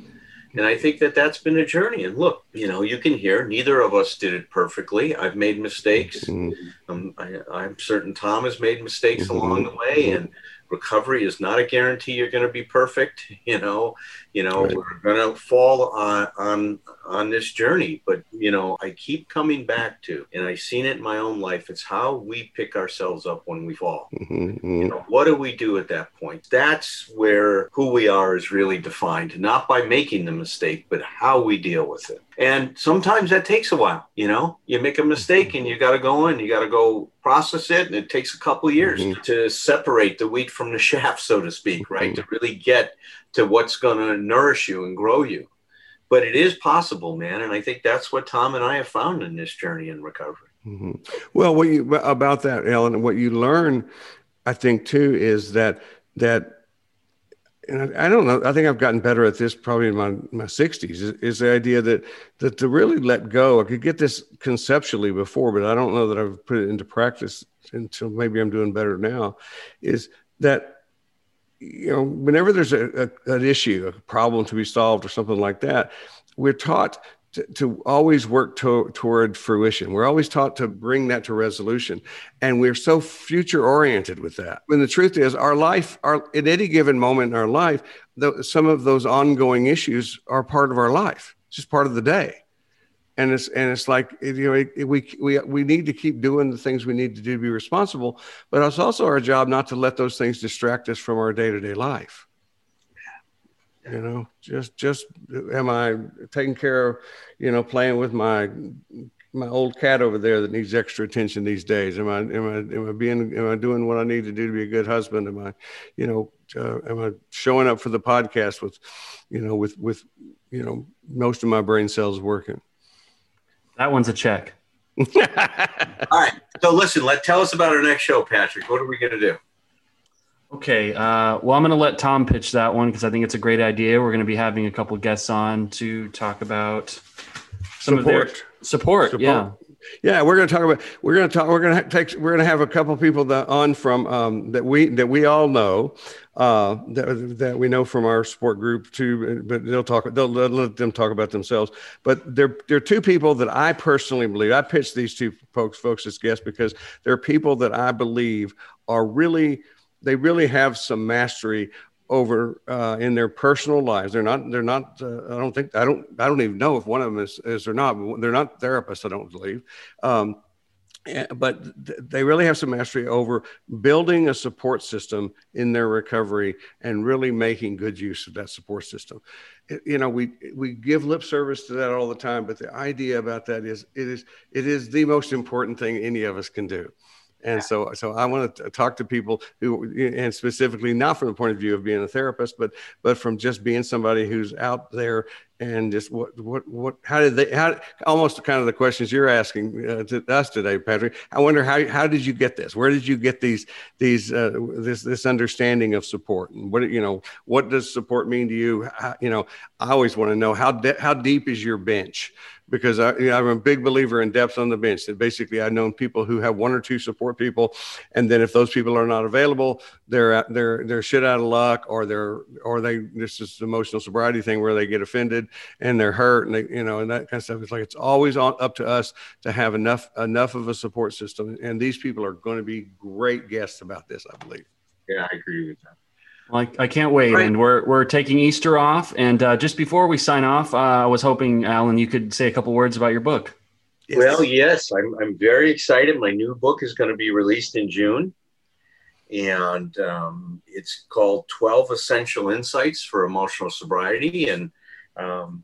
And 0.56 0.66
I 0.66 0.78
think 0.78 1.00
that 1.00 1.16
that's 1.16 1.40
been 1.40 1.58
a 1.58 1.66
journey. 1.66 2.06
And 2.06 2.18
look, 2.18 2.46
you 2.54 2.68
know, 2.68 2.82
you 2.82 2.98
can 2.98 3.14
hear 3.18 3.46
neither 3.46 3.82
of 3.82 3.94
us 3.94 4.18
did 4.18 4.34
it 4.34 4.50
perfectly. 4.50 5.16
I've 5.16 5.36
made 5.36 5.60
mistakes. 5.60 6.24
Mhm. 6.26 6.54
Um, 6.88 7.14
I, 7.18 7.40
I'm 7.52 7.78
certain 7.78 8.14
Tom 8.14 8.46
has 8.46 8.60
made 8.60 8.84
mistakes 8.84 9.28
Mhm. 9.28 9.32
along 9.32 9.64
the 9.66 9.76
way, 9.76 10.12
and 10.12 10.30
recovery 10.70 11.24
is 11.26 11.40
not 11.42 11.60
a 11.60 11.66
guarantee 11.66 12.14
you're 12.14 12.30
going 12.32 12.46
to 12.48 12.54
be 12.54 12.64
perfect. 12.64 13.22
You 13.46 13.60
know, 13.60 13.96
you 14.36 14.44
know, 14.44 14.66
Right. 14.66 14.76
we're 14.76 15.00
going 15.16 15.34
to 15.34 15.40
fall 15.40 15.90
on 15.92 16.28
on 16.38 16.80
on 17.08 17.30
this 17.30 17.52
journey, 17.54 18.02
but 18.08 18.24
you 18.32 18.50
know, 18.50 18.76
I 18.82 18.90
keep 18.90 19.30
coming 19.30 19.64
back 19.66 20.02
to, 20.08 20.26
and 20.34 20.44
I've 20.48 20.60
seen 20.72 20.88
it 20.88 20.98
in 20.98 21.04
my 21.04 21.20
own 21.20 21.40
life. 21.40 21.70
It's 21.70 21.84
how 21.84 22.16
we 22.16 22.52
pick 22.56 22.76
ourselves 22.76 23.28
up 23.28 23.44
when 23.46 23.66
we 23.68 23.76
fall. 23.76 24.10
Mhm. 24.16 24.64
You 24.64 24.88
know, 24.90 25.06
what 25.08 25.26
do 25.26 25.36
we 25.36 25.56
do 25.56 25.78
at 25.78 25.88
that 25.90 26.08
point? 26.20 26.48
That's 26.50 27.08
where 27.16 27.70
who 27.74 27.92
we 27.92 28.08
are 28.08 28.36
is 28.36 28.52
really 28.52 28.80
defined, 28.80 29.40
not 29.40 29.68
by 29.68 29.84
making 29.84 30.26
the 30.26 30.32
mistake, 30.32 30.88
but 30.90 31.02
how 31.04 31.36
we 31.44 31.60
deal 31.60 31.86
with 31.86 32.10
it. 32.10 32.22
And 32.40 32.76
sometimes 32.78 33.30
that 33.30 33.46
takes 33.46 33.72
a 33.72 33.78
while. 33.78 34.10
You 34.16 34.28
know, 34.28 34.58
you 34.66 34.80
make 34.82 34.98
a 35.00 35.04
mistake 35.06 35.54
and 35.54 35.66
you 35.68 35.78
got 35.78 35.92
to 35.92 36.00
go 36.00 36.28
in, 36.28 36.40
you 36.40 36.50
got 36.50 36.62
to 36.62 36.70
go 36.82 37.10
process 37.22 37.70
it, 37.70 37.86
and 37.88 37.96
it 37.96 38.10
takes 38.10 38.34
a 38.34 38.40
couple 38.40 38.68
of 38.68 38.76
years 38.76 39.00
Mhm. 39.02 39.22
to 39.30 39.48
separate 39.50 40.18
the 40.18 40.28
wheat 40.28 40.50
from 40.50 40.72
the 40.74 40.80
chaff, 40.90 41.20
so 41.20 41.40
to 41.42 41.52
speak, 41.52 41.90
right? 41.92 42.16
To 42.16 42.24
really 42.32 42.56
get 42.56 42.96
to 43.36 43.46
what's 43.46 43.78
going 43.78 43.98
to 43.98 44.18
nourish 44.18 44.68
you 44.68 44.86
and 44.86 44.98
grow 44.98 45.24
you. 45.24 45.48
But 46.10 46.24
it 46.24 46.36
is 46.36 46.56
possible, 46.56 47.18
man. 47.18 47.42
And 47.42 47.52
I 47.52 47.62
think 47.62 47.82
that's 47.84 48.12
what 48.12 48.28
Tom 48.28 48.56
and 48.56 48.64
I 48.64 48.78
have 48.78 48.88
found 48.88 49.24
in 49.24 49.36
this 49.36 49.54
journey 49.54 49.90
in 49.90 50.04
recovery. 50.04 50.50
Mhm. 50.66 51.08
Well, 51.34 51.54
what 51.56 51.68
you 51.68 51.96
about 51.96 52.42
that, 52.44 52.68
Ellen, 52.68 53.02
what 53.02 53.16
you 53.16 53.32
learn, 53.32 53.90
I 54.46 54.54
think 54.54 54.86
too, 54.86 55.16
is 55.16 55.54
that 55.54 55.82
that, 56.16 56.66
and 57.68 57.96
I, 57.96 58.06
I 58.06 58.10
don't 58.10 58.26
know. 58.26 58.42
I 58.44 58.54
think 58.54 58.68
I've 58.68 58.78
gotten 58.78 59.00
better 59.00 59.26
at 59.26 59.38
this 59.38 59.54
probably 59.54 59.88
in 59.88 59.96
my 59.96 60.16
my 60.32 60.48
sixties. 60.48 61.02
Is, 61.02 61.12
is 61.22 61.40
the 61.40 61.52
idea 61.52 61.82
that 61.82 62.04
that 62.40 62.58
to 62.58 62.68
really 62.68 62.98
let 62.98 63.30
go. 63.30 63.60
I 63.60 63.64
could 63.64 63.82
get 63.82 63.98
this 63.98 64.24
conceptually 64.40 65.12
before, 65.12 65.52
but 65.52 65.66
I 65.66 65.76
don't 65.76 65.94
know 65.94 66.08
that 66.08 66.18
I've 66.18 66.46
put 66.46 66.58
it 66.58 66.70
into 66.70 66.86
practice 66.86 67.46
until 67.74 68.10
maybe 68.10 68.40
I'm 68.40 68.50
doing 68.50 68.74
better 68.74 68.98
now. 68.98 69.38
Is 69.82 70.10
that 70.40 70.75
you 71.74 71.92
know 71.92 72.04
whenever 72.04 72.52
there's 72.52 72.74
a, 72.74 73.10
a 73.28 73.34
an 73.34 73.44
issue, 73.44 73.92
a 73.96 74.00
problem 74.02 74.46
to 74.46 74.56
be 74.56 74.66
solved, 74.66 75.06
or 75.06 75.10
something 75.10 75.40
like 75.40 75.62
that, 75.62 75.92
we're 76.38 76.54
taught 76.54 77.04
to, 77.34 77.44
to 77.56 77.82
always 77.86 78.28
work 78.28 78.56
to, 78.58 78.90
toward 78.94 79.36
fruition. 79.36 79.92
We're 79.92 80.06
always 80.06 80.30
taught 80.30 80.56
to 80.58 80.68
bring 80.68 81.10
that 81.10 81.24
to 81.26 81.34
resolution, 81.34 82.02
and 82.42 82.60
we're 82.60 82.76
so 82.76 83.02
future 83.02 83.66
oriented 83.66 84.20
with 84.20 84.36
that. 84.38 84.62
When 84.68 84.80
the 84.80 84.88
truth 84.88 85.18
is, 85.18 85.36
our 85.36 85.56
life, 85.56 85.98
our 86.04 86.30
at 86.36 86.48
any 86.48 86.68
given 86.68 87.00
moment 87.00 87.32
in 87.32 87.38
our 87.38 87.48
life, 87.48 87.84
the, 88.16 88.44
some 88.44 88.68
of 88.68 88.84
those 88.84 89.06
ongoing 89.06 89.66
issues 89.66 90.20
are 90.28 90.44
part 90.44 90.72
of 90.72 90.78
our 90.78 90.92
life. 90.92 91.36
It's 91.48 91.58
just 91.58 91.70
part 91.70 91.88
of 91.88 91.96
the 91.96 92.02
day 92.02 92.45
and 93.18 93.32
it's 93.32 93.48
and 93.50 93.72
it's 93.72 93.88
like 93.88 94.12
you 94.22 94.34
know 94.34 94.54
it, 94.54 94.72
it, 94.76 94.84
we 94.84 95.16
we 95.20 95.40
we 95.40 95.64
need 95.64 95.86
to 95.86 95.94
keep 95.94 96.22
doing 96.22 96.50
the 96.50 96.58
things 96.58 96.86
we 96.86 96.94
need 96.94 97.16
to 97.16 97.22
do 97.22 97.34
to 97.34 97.42
be 97.42 97.50
responsible 97.50 98.20
but 98.52 98.62
it's 98.62 98.80
also 98.80 99.06
our 99.06 99.20
job 99.20 99.48
not 99.48 99.68
to 99.68 99.76
let 99.76 99.98
those 99.98 100.18
things 100.18 100.40
distract 100.42 100.90
us 100.90 100.98
from 100.98 101.18
our 101.18 101.34
day-to-day 101.34 101.74
life. 101.74 102.28
You 103.90 104.02
know 104.02 104.28
just 104.42 104.76
just 104.76 105.06
am 105.54 105.70
i 105.70 105.96
taking 106.32 106.56
care 106.56 106.88
of 106.88 106.98
you 107.38 107.52
know 107.52 107.64
playing 107.64 107.98
with 107.98 108.14
my 108.14 108.50
my 109.32 109.48
old 109.48 109.78
cat 109.78 110.02
over 110.02 110.18
there 110.18 110.42
that 110.42 110.52
needs 110.52 110.74
extra 110.74 111.06
attention 111.06 111.44
these 111.44 111.64
days? 111.64 112.00
Am 112.00 112.10
i 112.10 112.18
am 112.18 112.50
i 112.50 112.58
am 112.76 112.90
i 112.90 112.92
being 112.92 113.38
am 113.38 113.48
i 113.48 113.56
doing 113.56 113.86
what 113.86 113.98
i 113.98 114.04
need 114.04 114.24
to 114.24 114.32
do 114.32 114.48
to 114.48 114.54
be 114.54 114.64
a 114.64 114.68
good 114.68 114.88
husband? 114.88 115.28
Am 115.28 115.38
i 115.38 115.54
you 115.98 116.08
know 116.08 116.32
uh, 116.56 116.80
am 116.90 117.00
i 117.00 117.12
showing 117.30 117.68
up 117.68 117.80
for 117.80 117.90
the 117.90 118.00
podcast 118.00 118.64
with 118.64 118.80
you 119.30 119.40
know 119.42 119.56
with 119.56 119.78
with 119.78 120.04
you 120.50 120.64
know 120.64 120.88
most 121.08 121.44
of 121.44 121.50
my 121.50 121.62
brain 121.62 121.88
cells 121.88 122.20
working 122.20 122.60
That 123.78 123.92
one's 123.92 124.08
a 124.08 124.14
check. 124.14 124.54
All 124.98 125.06
right. 126.12 126.34
So 126.62 126.74
listen, 126.74 127.04
let 127.04 127.24
tell 127.24 127.42
us 127.42 127.54
about 127.54 127.76
our 127.76 127.82
next 127.82 128.04
show, 128.04 128.24
Patrick. 128.24 128.70
What 128.70 128.82
are 128.82 128.88
we 128.88 128.98
going 128.98 129.12
to 129.12 129.20
do? 129.20 129.38
Okay. 130.54 130.94
Uh, 130.94 131.40
well, 131.40 131.52
I'm 131.58 131.64
going 131.64 131.72
to 131.72 131.76
let 131.76 131.98
Tom 131.98 132.26
pitch 132.26 132.54
that 132.54 132.74
one 132.74 132.88
because 132.88 133.04
I 133.04 133.10
think 133.10 133.26
it's 133.26 133.34
a 133.34 133.40
great 133.40 133.60
idea. 133.60 134.02
We're 134.02 134.12
going 134.12 134.20
to 134.20 134.26
be 134.26 134.38
having 134.38 134.66
a 134.66 134.72
couple 134.72 134.96
guests 134.98 135.30
on 135.30 135.70
to 135.72 136.08
talk 136.10 136.42
about 136.42 137.00
some 137.80 137.98
of 137.98 138.06
their 138.06 138.28
Support. 138.28 138.46
support. 138.62 139.12
Support. 139.12 139.22
Yeah. 139.22 139.52
Yeah, 140.02 140.24
we're 140.24 140.36
going 140.36 140.48
to 140.48 140.54
talk 140.54 140.64
about. 140.64 140.82
We're 141.04 141.14
going 141.14 141.30
to 141.30 141.34
talk. 141.38 141.48
We're 141.48 141.60
going 141.60 141.76
to 141.76 141.90
take. 141.90 142.20
We're 142.20 142.32
going 142.32 142.40
to 142.40 142.46
have 142.46 142.60
a 142.60 142.66
couple 142.66 142.98
people 142.98 143.26
that 143.26 143.48
on 143.48 143.76
from 143.76 144.08
um, 144.08 144.52
that 144.54 144.66
we 144.66 144.88
that 144.90 145.08
we 145.08 145.26
all 145.26 145.48
know 145.48 145.94
uh, 146.38 146.78
that 146.90 147.38
that 147.38 147.58
we 147.58 147.68
know 147.68 147.86
from 147.86 148.06
our 148.06 148.24
sport 148.24 148.60
group 148.60 148.92
too. 148.92 149.44
But 149.46 149.66
they'll 149.66 149.84
talk. 149.84 150.04
They'll, 150.14 150.28
they'll 150.28 150.50
let 150.50 150.76
them 150.76 150.92
talk 150.92 151.12
about 151.12 151.32
themselves. 151.32 151.72
But 152.04 152.36
they're 152.36 152.58
they're 152.68 152.80
two 152.80 153.02
people 153.02 153.36
that 153.36 153.54
I 153.56 153.74
personally 153.74 154.28
believe. 154.28 154.52
I 154.52 154.62
pitched 154.62 154.96
these 154.96 155.16
two 155.16 155.34
folks 155.54 155.78
folks 155.78 156.06
as 156.06 156.18
guests 156.18 156.44
because 156.44 156.74
they're 157.04 157.18
people 157.18 157.56
that 157.58 157.74
I 157.74 157.92
believe 157.92 158.54
are 158.88 159.06
really 159.06 159.64
they 160.02 160.16
really 160.16 160.48
have 160.48 160.78
some 160.78 161.06
mastery 161.06 161.72
over 162.10 162.62
uh, 162.68 162.98
in 163.00 163.16
their 163.16 163.28
personal 163.28 163.82
lives. 163.82 164.14
They're 164.14 164.24
not. 164.24 164.52
They're 164.52 164.62
not. 164.62 165.02
Uh, 165.02 165.26
I 165.26 165.38
don't 165.38 165.54
think. 165.54 165.76
I 165.76 165.86
don't. 165.86 166.06
I 166.20 166.28
don't 166.28 166.42
even 166.42 166.58
know 166.58 166.78
if 166.78 166.86
one 166.86 167.02
of 167.02 167.14
them 167.14 167.24
is, 167.24 167.40
is 167.44 167.68
or 167.68 167.74
not. 167.74 167.96
They're 168.22 168.32
not 168.32 168.60
therapists. 168.60 169.06
I 169.06 169.10
don't 169.10 169.32
believe. 169.32 169.64
Um, 170.04 170.38
but 171.36 171.62
they 172.10 172.24
really 172.24 172.46
have 172.46 172.58
some 172.58 172.72
mastery 172.72 173.08
over 173.08 173.44
building 173.82 174.30
a 174.30 174.34
support 174.34 174.82
system 174.82 175.32
in 175.54 175.72
their 175.72 175.88
recovery 175.88 176.56
and 176.82 177.06
really 177.06 177.32
making 177.32 177.78
good 177.78 178.00
use 178.00 178.28
of 178.28 178.34
that 178.34 178.50
support 178.50 178.86
system. 178.86 179.22
You 179.86 179.98
know, 179.98 180.10
we 180.10 180.32
we 180.56 180.74
give 180.74 181.06
lip 181.06 181.24
service 181.24 181.68
to 181.68 181.74
that 181.74 181.92
all 181.92 182.10
the 182.10 182.16
time, 182.16 182.46
but 182.46 182.58
the 182.58 182.74
idea 182.74 183.20
about 183.20 183.46
that 183.48 183.66
is 183.66 183.86
it 183.96 184.08
is 184.08 184.26
it 184.52 184.66
is 184.66 184.90
the 184.90 185.06
most 185.06 185.32
important 185.32 185.78
thing 185.78 185.98
any 185.98 186.24
of 186.24 186.38
us 186.38 186.50
can 186.50 186.68
do. 186.68 186.92
And 187.46 187.64
so, 187.64 187.92
so 187.94 188.14
I 188.14 188.26
want 188.26 188.56
to 188.56 188.70
talk 188.72 188.98
to 188.98 189.06
people 189.06 189.42
who, 189.62 189.94
and 189.98 190.34
specifically 190.34 190.94
not 190.94 191.20
from 191.20 191.28
the 191.28 191.34
point 191.36 191.52
of 191.52 191.60
view 191.60 191.76
of 191.76 191.84
being 191.84 192.04
a 192.04 192.08
therapist, 192.08 192.56
but 192.58 192.72
but 193.04 193.18
from 193.20 193.38
just 193.38 193.64
being 193.64 193.84
somebody 193.84 194.28
who's 194.28 194.54
out 194.56 194.92
there 194.92 195.28
and 195.60 195.92
just 195.92 196.12
what 196.12 196.38
what 196.40 196.68
what 196.68 196.96
how 197.04 197.20
did 197.20 197.36
they 197.36 197.50
how 197.52 197.80
almost 198.06 198.44
kind 198.44 198.60
of 198.60 198.66
the 198.66 198.74
questions 198.74 199.12
you're 199.12 199.30
asking 199.30 199.88
uh, 199.90 200.04
to 200.04 200.24
us 200.28 200.50
today, 200.50 200.78
Patrick. 200.80 201.16
I 201.32 201.40
wonder 201.40 201.64
how 201.64 201.88
how 201.88 202.08
did 202.08 202.26
you 202.26 202.34
get 202.34 202.58
this? 202.58 202.76
Where 202.76 202.90
did 202.90 203.08
you 203.08 203.16
get 203.16 203.42
these 203.42 203.66
these 204.00 204.34
uh, 204.34 204.52
this 204.78 205.04
this 205.04 205.26
understanding 205.26 205.94
of 205.94 206.04
support 206.04 206.50
and 206.50 206.72
what 206.72 206.90
you 206.90 207.02
know 207.02 207.22
what 207.46 207.70
does 207.70 207.94
support 207.94 208.28
mean 208.28 208.48
to 208.50 208.56
you? 208.56 208.90
How, 208.98 209.16
you 209.22 209.30
know, 209.30 209.46
I 209.80 209.92
always 209.92 210.18
want 210.18 210.32
to 210.32 210.36
know 210.36 210.54
how 210.56 210.72
de- 210.72 211.00
how 211.00 211.14
deep 211.14 211.48
is 211.48 211.64
your 211.64 211.78
bench 211.78 212.34
because 212.70 213.00
I, 213.00 213.16
you 213.18 213.28
know, 213.28 213.38
I'm 213.38 213.48
a 213.48 213.56
big 213.56 213.84
believer 213.84 214.22
in 214.22 214.32
depth 214.32 214.58
on 214.58 214.70
the 214.70 214.78
bench. 214.78 215.06
That 215.06 215.18
basically, 215.18 215.62
I've 215.62 215.74
known 215.74 215.94
people 215.94 216.26
who 216.26 216.40
have 216.40 216.56
one 216.56 216.72
or 216.72 216.82
two 216.82 217.00
support 217.00 217.38
people, 217.38 217.74
and 218.14 218.30
then 218.30 218.42
if 218.42 218.54
those 218.54 218.72
people 218.72 218.98
are 218.98 219.08
not 219.08 219.26
available, 219.26 219.82
they're 220.08 220.46
they're 220.50 220.84
they're 220.86 221.02
shit 221.02 221.24
out 221.24 221.40
of 221.40 221.46
luck, 221.46 221.86
or 221.88 222.06
they're 222.06 222.42
or 222.64 222.82
they 222.82 222.98
this 222.98 223.40
is 223.40 223.62
emotional 223.62 224.00
sobriety 224.00 224.42
thing 224.42 224.62
where 224.62 224.74
they 224.74 224.88
get 224.88 225.02
offended 225.02 225.48
and 225.80 226.00
they're 226.00 226.12
hurt, 226.12 226.48
and 226.48 226.56
they 226.56 226.64
you 226.76 226.84
know 226.84 227.00
and 227.00 227.12
that 227.12 227.30
kind 227.30 227.40
of 227.40 227.44
stuff. 227.44 227.62
It's 227.62 227.72
like 227.72 227.84
it's 227.84 227.96
always 227.96 228.38
on, 228.38 228.56
up 228.60 228.76
to 228.76 228.86
us 228.86 229.14
to 229.44 229.52
have 229.52 229.76
enough 229.76 230.10
enough 230.18 230.56
of 230.56 230.68
a 230.68 230.74
support 230.74 231.14
system, 231.14 231.58
and 231.62 231.80
these 231.80 231.98
people 231.98 232.26
are 232.26 232.34
going 232.34 232.58
to 232.58 232.64
be 232.64 232.90
great 232.98 233.50
guests 233.50 233.82
about 233.82 234.08
this, 234.08 234.26
I 234.32 234.38
believe. 234.44 234.66
Yeah, 235.08 235.28
I 235.32 235.36
agree 235.36 235.70
with 235.70 235.82
that. 235.82 235.98
Well, 236.50 236.62
I, 236.62 236.84
I 236.84 236.88
can't 236.88 237.12
wait. 237.12 237.34
Right. 237.34 237.46
And 237.46 237.60
we're, 237.60 237.86
we're 237.86 238.06
taking 238.06 238.40
Easter 238.40 238.78
off. 238.78 239.14
And 239.18 239.42
uh, 239.42 239.58
just 239.58 239.78
before 239.78 240.08
we 240.08 240.18
sign 240.18 240.44
off, 240.44 240.74
uh, 240.74 240.78
I 240.78 241.06
was 241.06 241.22
hoping, 241.22 241.66
Allen, 241.66 241.98
you 241.98 242.08
could 242.08 242.34
say 242.34 242.48
a 242.48 242.52
couple 242.52 242.74
words 242.74 242.98
about 242.98 243.12
your 243.12 243.22
book. 243.22 243.58
Well, 244.14 244.44
yes, 244.44 244.92
I'm, 244.92 245.16
I'm 245.20 245.38
very 245.38 245.72
excited. 245.72 246.20
My 246.20 246.32
new 246.32 246.56
book 246.56 246.84
is 246.84 246.94
going 246.94 247.10
to 247.10 247.16
be 247.16 247.32
released 247.32 247.76
in 247.76 247.90
June. 247.90 248.34
And 249.32 249.98
um, 249.98 250.62
it's 250.68 251.06
called 251.10 251.48
12 251.50 251.92
Essential 251.92 252.52
Insights 252.52 253.04
for 253.04 253.26
Emotional 253.26 253.72
Sobriety. 253.72 254.50
And 254.50 254.72
um, 255.18 255.64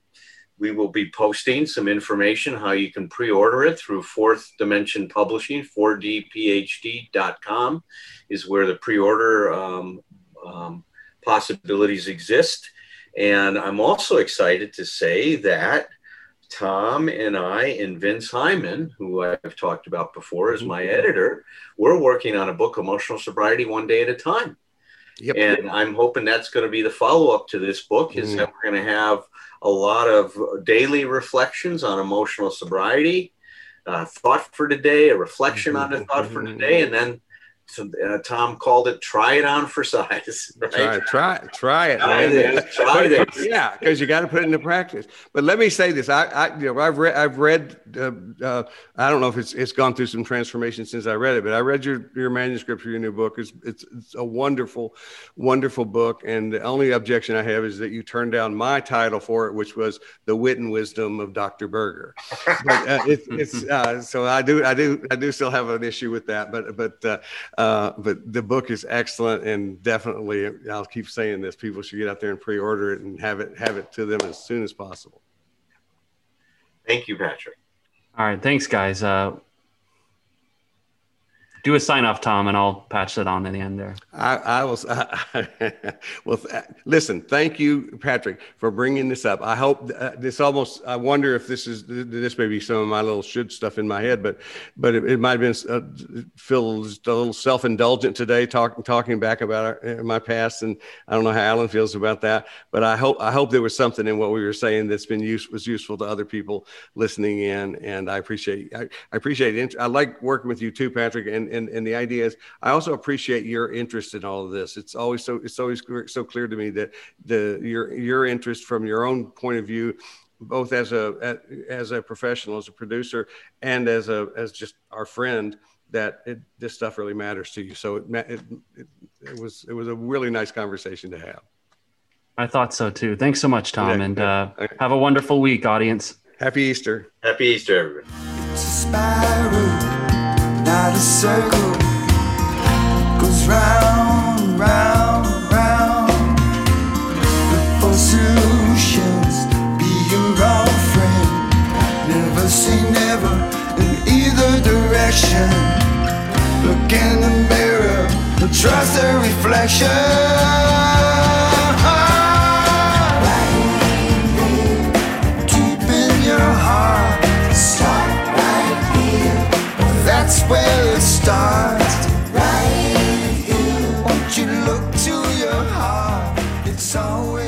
we 0.61 0.71
will 0.71 0.87
be 0.89 1.11
posting 1.11 1.65
some 1.65 1.87
information 1.87 2.53
how 2.55 2.71
you 2.71 2.91
can 2.91 3.07
pre 3.09 3.31
order 3.31 3.63
it 3.63 3.79
through 3.79 4.03
Fourth 4.03 4.51
Dimension 4.57 5.09
Publishing, 5.09 5.63
4dphd.com 5.63 7.83
is 8.29 8.47
where 8.47 8.67
the 8.67 8.75
pre 8.75 8.99
order 8.99 9.51
um, 9.51 10.01
um, 10.45 10.83
possibilities 11.23 12.07
exist. 12.07 12.69
And 13.17 13.57
I'm 13.57 13.79
also 13.79 14.17
excited 14.17 14.73
to 14.73 14.85
say 14.85 15.35
that 15.37 15.89
Tom 16.49 17.09
and 17.09 17.37
I 17.37 17.65
and 17.65 17.99
Vince 17.99 18.29
Hyman, 18.31 18.93
who 18.97 19.23
I've 19.23 19.55
talked 19.55 19.87
about 19.87 20.13
before 20.13 20.53
as 20.53 20.63
my 20.63 20.83
editor, 20.83 21.45
we're 21.77 21.97
working 21.99 22.35
on 22.35 22.49
a 22.49 22.53
book, 22.53 22.77
Emotional 22.77 23.19
Sobriety 23.19 23.65
One 23.65 23.87
Day 23.87 24.01
at 24.01 24.09
a 24.09 24.15
Time. 24.15 24.57
Yep. 25.19 25.35
And 25.37 25.69
I'm 25.69 25.93
hoping 25.93 26.25
that's 26.25 26.49
going 26.49 26.65
to 26.65 26.71
be 26.71 26.81
the 26.81 26.89
follow 26.89 27.35
up 27.35 27.47
to 27.49 27.59
this 27.59 27.83
book, 27.83 28.15
is 28.15 28.33
Mm. 28.33 28.37
that 28.37 28.51
we're 28.53 28.71
going 28.71 28.83
to 28.83 28.91
have 28.91 29.23
a 29.61 29.69
lot 29.69 30.07
of 30.09 30.35
daily 30.63 31.05
reflections 31.05 31.83
on 31.83 31.99
emotional 31.99 32.49
sobriety, 32.49 33.33
uh, 33.85 34.05
thought 34.05 34.53
for 34.55 34.67
today, 34.67 35.09
a 35.09 35.17
reflection 35.17 35.75
on 35.75 35.91
the 35.91 36.05
thought 36.05 36.27
for 36.27 36.43
today, 36.43 36.81
and 36.81 36.93
then 36.93 37.21
so, 37.67 37.89
uh, 38.05 38.17
Tom 38.19 38.57
called 38.57 38.87
it 38.87 39.01
"try 39.01 39.35
it 39.35 39.45
on 39.45 39.65
for 39.65 39.83
size." 39.83 40.51
Right? 40.61 40.71
Try, 40.71 40.99
try, 40.99 41.37
try 41.53 41.87
it, 41.87 41.99
Try 41.99 42.27
this, 42.27 42.75
try 42.75 43.07
this. 43.07 43.47
Yeah, 43.47 43.75
because 43.77 43.99
you 43.99 44.07
got 44.07 44.21
to 44.21 44.27
put 44.27 44.41
it 44.41 44.45
into 44.45 44.59
practice. 44.59 45.07
But 45.33 45.43
let 45.43 45.57
me 45.57 45.69
say 45.69 45.91
this: 45.91 46.09
I, 46.09 46.25
I 46.25 46.57
you 46.57 46.73
know, 46.73 46.79
I've 46.79 46.97
read, 46.97 47.15
I've 47.15 47.37
read. 47.37 47.77
Uh, 47.95 48.11
uh, 48.43 48.63
I 48.95 49.09
don't 49.09 49.21
know 49.21 49.27
if 49.27 49.37
it's 49.37 49.53
it's 49.53 49.71
gone 49.71 49.95
through 49.95 50.07
some 50.07 50.23
transformation 50.23 50.85
since 50.85 51.07
I 51.07 51.13
read 51.13 51.37
it, 51.37 51.43
but 51.43 51.53
I 51.53 51.59
read 51.59 51.83
your 51.85 52.11
your 52.15 52.29
manuscript 52.29 52.81
for 52.81 52.89
your 52.89 52.99
new 52.99 53.11
book. 53.11 53.35
It's 53.37 53.53
it's, 53.65 53.85
it's 53.97 54.15
a 54.15 54.23
wonderful, 54.23 54.95
wonderful 55.35 55.85
book. 55.85 56.23
And 56.25 56.51
the 56.51 56.61
only 56.61 56.91
objection 56.91 57.35
I 57.35 57.43
have 57.43 57.63
is 57.63 57.77
that 57.79 57.91
you 57.91 58.03
turned 58.03 58.33
down 58.33 58.53
my 58.53 58.79
title 58.79 59.19
for 59.19 59.47
it, 59.47 59.53
which 59.53 59.75
was 59.75 59.99
"The 60.25 60.35
Wit 60.35 60.59
and 60.59 60.71
Wisdom 60.71 61.19
of 61.19 61.33
Dr. 61.33 61.67
Berger." 61.67 62.13
But 62.45 62.87
uh, 62.87 62.99
it's 63.07 63.27
it's 63.31 63.63
uh, 63.69 64.01
so 64.01 64.25
I 64.25 64.41
do 64.41 64.63
I 64.63 64.73
do 64.73 65.05
I 65.09 65.15
do 65.15 65.31
still 65.31 65.51
have 65.51 65.69
an 65.69 65.83
issue 65.83 66.11
with 66.11 66.27
that. 66.27 66.51
But 66.51 66.77
but 66.77 67.01
uh, 67.57 67.91
but 67.97 68.31
the 68.31 68.41
book 68.41 68.71
is 68.71 68.85
excellent, 68.87 69.43
and 69.43 69.81
definitely 69.83 70.51
I'll 70.69 70.85
keep 70.85 71.09
saying 71.09 71.41
this: 71.41 71.55
people 71.55 71.81
should 71.81 71.99
get 71.99 72.07
out 72.07 72.19
there 72.19 72.31
and 72.31 72.39
pre-order 72.39 72.93
it 72.93 73.01
and 73.01 73.19
have 73.19 73.39
it 73.39 73.57
have 73.57 73.77
it 73.77 73.91
to 73.93 74.05
them 74.05 74.21
as 74.21 74.43
soon 74.43 74.63
as 74.63 74.71
possible. 74.73 75.21
Thank 76.87 77.07
you, 77.07 77.17
Patrick. 77.17 77.57
All 78.17 78.25
right. 78.25 78.41
Thanks, 78.41 78.67
guys. 78.67 79.03
Uh, 79.03 79.35
do 81.63 81.75
a 81.75 81.79
sign 81.79 82.05
off, 82.05 82.21
Tom, 82.21 82.47
and 82.47 82.57
I'll 82.57 82.81
patch 82.89 83.17
it 83.17 83.27
on 83.27 83.45
at 83.45 83.53
the 83.53 83.59
end 83.59 83.79
there. 83.79 83.95
I, 84.13 84.37
I 84.37 84.63
well. 86.25 86.37
th- 86.37 86.63
Listen, 86.85 87.21
thank 87.21 87.59
you, 87.59 87.97
Patrick, 88.01 88.41
for 88.57 88.71
bringing 88.71 89.07
this 89.07 89.25
up. 89.25 89.41
I 89.41 89.55
hope 89.55 89.91
uh, 89.97 90.11
this 90.17 90.39
almost. 90.39 90.81
I 90.85 90.95
wonder 90.95 91.35
if 91.35 91.47
this 91.47 91.67
is 91.67 91.83
this 91.87 92.37
may 92.37 92.47
be 92.47 92.59
some 92.59 92.77
of 92.77 92.87
my 92.87 93.01
little 93.01 93.21
should 93.21 93.51
stuff 93.51 93.77
in 93.77 93.87
my 93.87 94.01
head, 94.01 94.23
but 94.23 94.39
but 94.77 94.95
it, 94.95 95.09
it 95.09 95.19
might 95.19 95.39
have 95.39 95.41
been 95.41 95.55
uh, 95.69 95.81
feel 96.35 96.83
just 96.83 97.05
a 97.07 97.13
little 97.13 97.33
self 97.33 97.65
indulgent 97.65 98.15
today, 98.15 98.45
talking 98.45 98.83
talking 98.83 99.19
back 99.19 99.41
about 99.41 99.65
our, 99.83 99.99
uh, 99.99 100.03
my 100.03 100.19
past, 100.19 100.63
and 100.63 100.77
I 101.07 101.13
don't 101.13 101.23
know 101.23 101.31
how 101.31 101.41
Allen 101.41 101.67
feels 101.67 101.95
about 101.95 102.21
that. 102.21 102.47
But 102.71 102.83
I 102.83 102.97
hope 102.97 103.17
I 103.19 103.31
hope 103.31 103.51
there 103.51 103.61
was 103.61 103.75
something 103.75 104.07
in 104.07 104.17
what 104.17 104.31
we 104.31 104.43
were 104.43 104.53
saying 104.53 104.87
that's 104.87 105.05
been 105.05 105.19
use 105.21 105.49
was 105.49 105.67
useful 105.67 105.97
to 105.99 106.05
other 106.05 106.25
people 106.25 106.65
listening 106.95 107.39
in, 107.39 107.75
and 107.75 108.09
I 108.09 108.17
appreciate 108.17 108.73
I, 108.75 108.83
I 109.11 109.17
appreciate 109.17 109.55
it. 109.55 109.75
I 109.79 109.85
like 109.85 110.21
working 110.21 110.49
with 110.49 110.61
you 110.61 110.71
too, 110.71 110.89
Patrick, 110.89 111.27
and 111.27 111.50
and 111.51 111.69
and 111.69 111.85
the 111.85 111.95
idea 111.95 112.25
is 112.25 112.35
I 112.61 112.71
also 112.71 112.93
appreciate 112.93 113.45
your 113.45 113.71
interest 113.73 114.13
in 114.15 114.23
all 114.25 114.45
of 114.45 114.51
this. 114.51 114.77
It's 114.77 114.95
always 114.95 115.23
so 115.23 115.35
it's 115.43 115.59
always 115.59 115.81
clear- 115.81 116.07
so 116.07 116.23
clear 116.23 116.47
to 116.47 116.55
me 116.55 116.69
that 116.71 116.91
the 117.25 117.59
your 117.61 117.93
your 117.93 118.25
interest 118.25 118.63
from 118.65 118.85
your 118.85 119.05
own 119.05 119.27
point 119.31 119.57
of 119.59 119.65
view 119.67 119.95
both 120.39 120.73
as 120.73 120.91
a 120.91 121.39
as 121.69 121.91
a 121.91 122.01
professional, 122.01 122.57
as 122.57 122.67
a 122.67 122.71
producer, 122.71 123.27
and 123.61 123.87
as 123.87 124.09
a 124.09 124.29
as 124.35 124.51
just 124.51 124.73
our 124.91 125.05
friend, 125.05 125.55
that 125.91 126.21
it, 126.25 126.39
this 126.57 126.73
stuff 126.73 126.97
really 126.97 127.13
matters 127.13 127.51
to 127.51 127.61
you. 127.61 127.75
So 127.75 127.97
it, 127.97 128.05
it, 128.09 128.41
it, 128.75 128.87
it 129.21 129.39
was 129.39 129.65
it 129.69 129.73
was 129.73 129.87
a 129.87 129.93
really 129.95 130.31
nice 130.31 130.51
conversation 130.51 131.11
to 131.11 131.19
have. 131.19 131.41
I 132.39 132.47
thought 132.47 132.73
so 132.73 132.89
too. 132.89 133.15
Thanks 133.15 133.39
so 133.39 133.47
much, 133.47 133.71
Tom, 133.71 133.91
Okay. 133.91 134.03
and 134.03 134.19
uh, 134.19 134.49
Okay. 134.57 134.75
have 134.79 134.91
a 134.91 134.97
wonderful 134.97 135.41
week, 135.41 135.65
audience. 135.67 136.15
Happy 136.39 136.63
Easter. 136.63 137.11
Happy 137.21 137.45
Easter, 137.45 138.03
everybody. 138.91 139.90
Not 140.71 140.95
a 140.95 140.99
circle. 140.99 141.73
Goes 143.19 143.45
round, 143.45 144.57
round, 144.57 145.27
round. 145.51 146.39
Look 147.51 147.67
for 147.81 147.93
solutions, 147.93 149.35
be 149.77 149.91
your 150.13 150.31
own 150.55 150.73
friend. 150.93 151.27
Never 152.07 152.47
say 152.47 152.79
never 152.89 153.33
in 153.83 153.91
either 154.17 154.51
direction. 154.71 155.49
Look 156.65 156.89
in 157.03 157.19
the 157.19 157.33
mirror, 157.51 158.07
trust 158.53 158.95
the 158.95 159.19
reflection. 159.27 161.10
where 170.51 170.95
it 170.97 171.01
starts. 171.01 171.95
Right 172.31 172.93
here. 173.47 174.03
Won't 174.05 174.37
you 174.37 174.47
look 174.67 174.85
to 175.07 175.15
your 175.43 175.63
heart? 175.75 176.37
It's 176.65 176.95
always. 176.95 177.40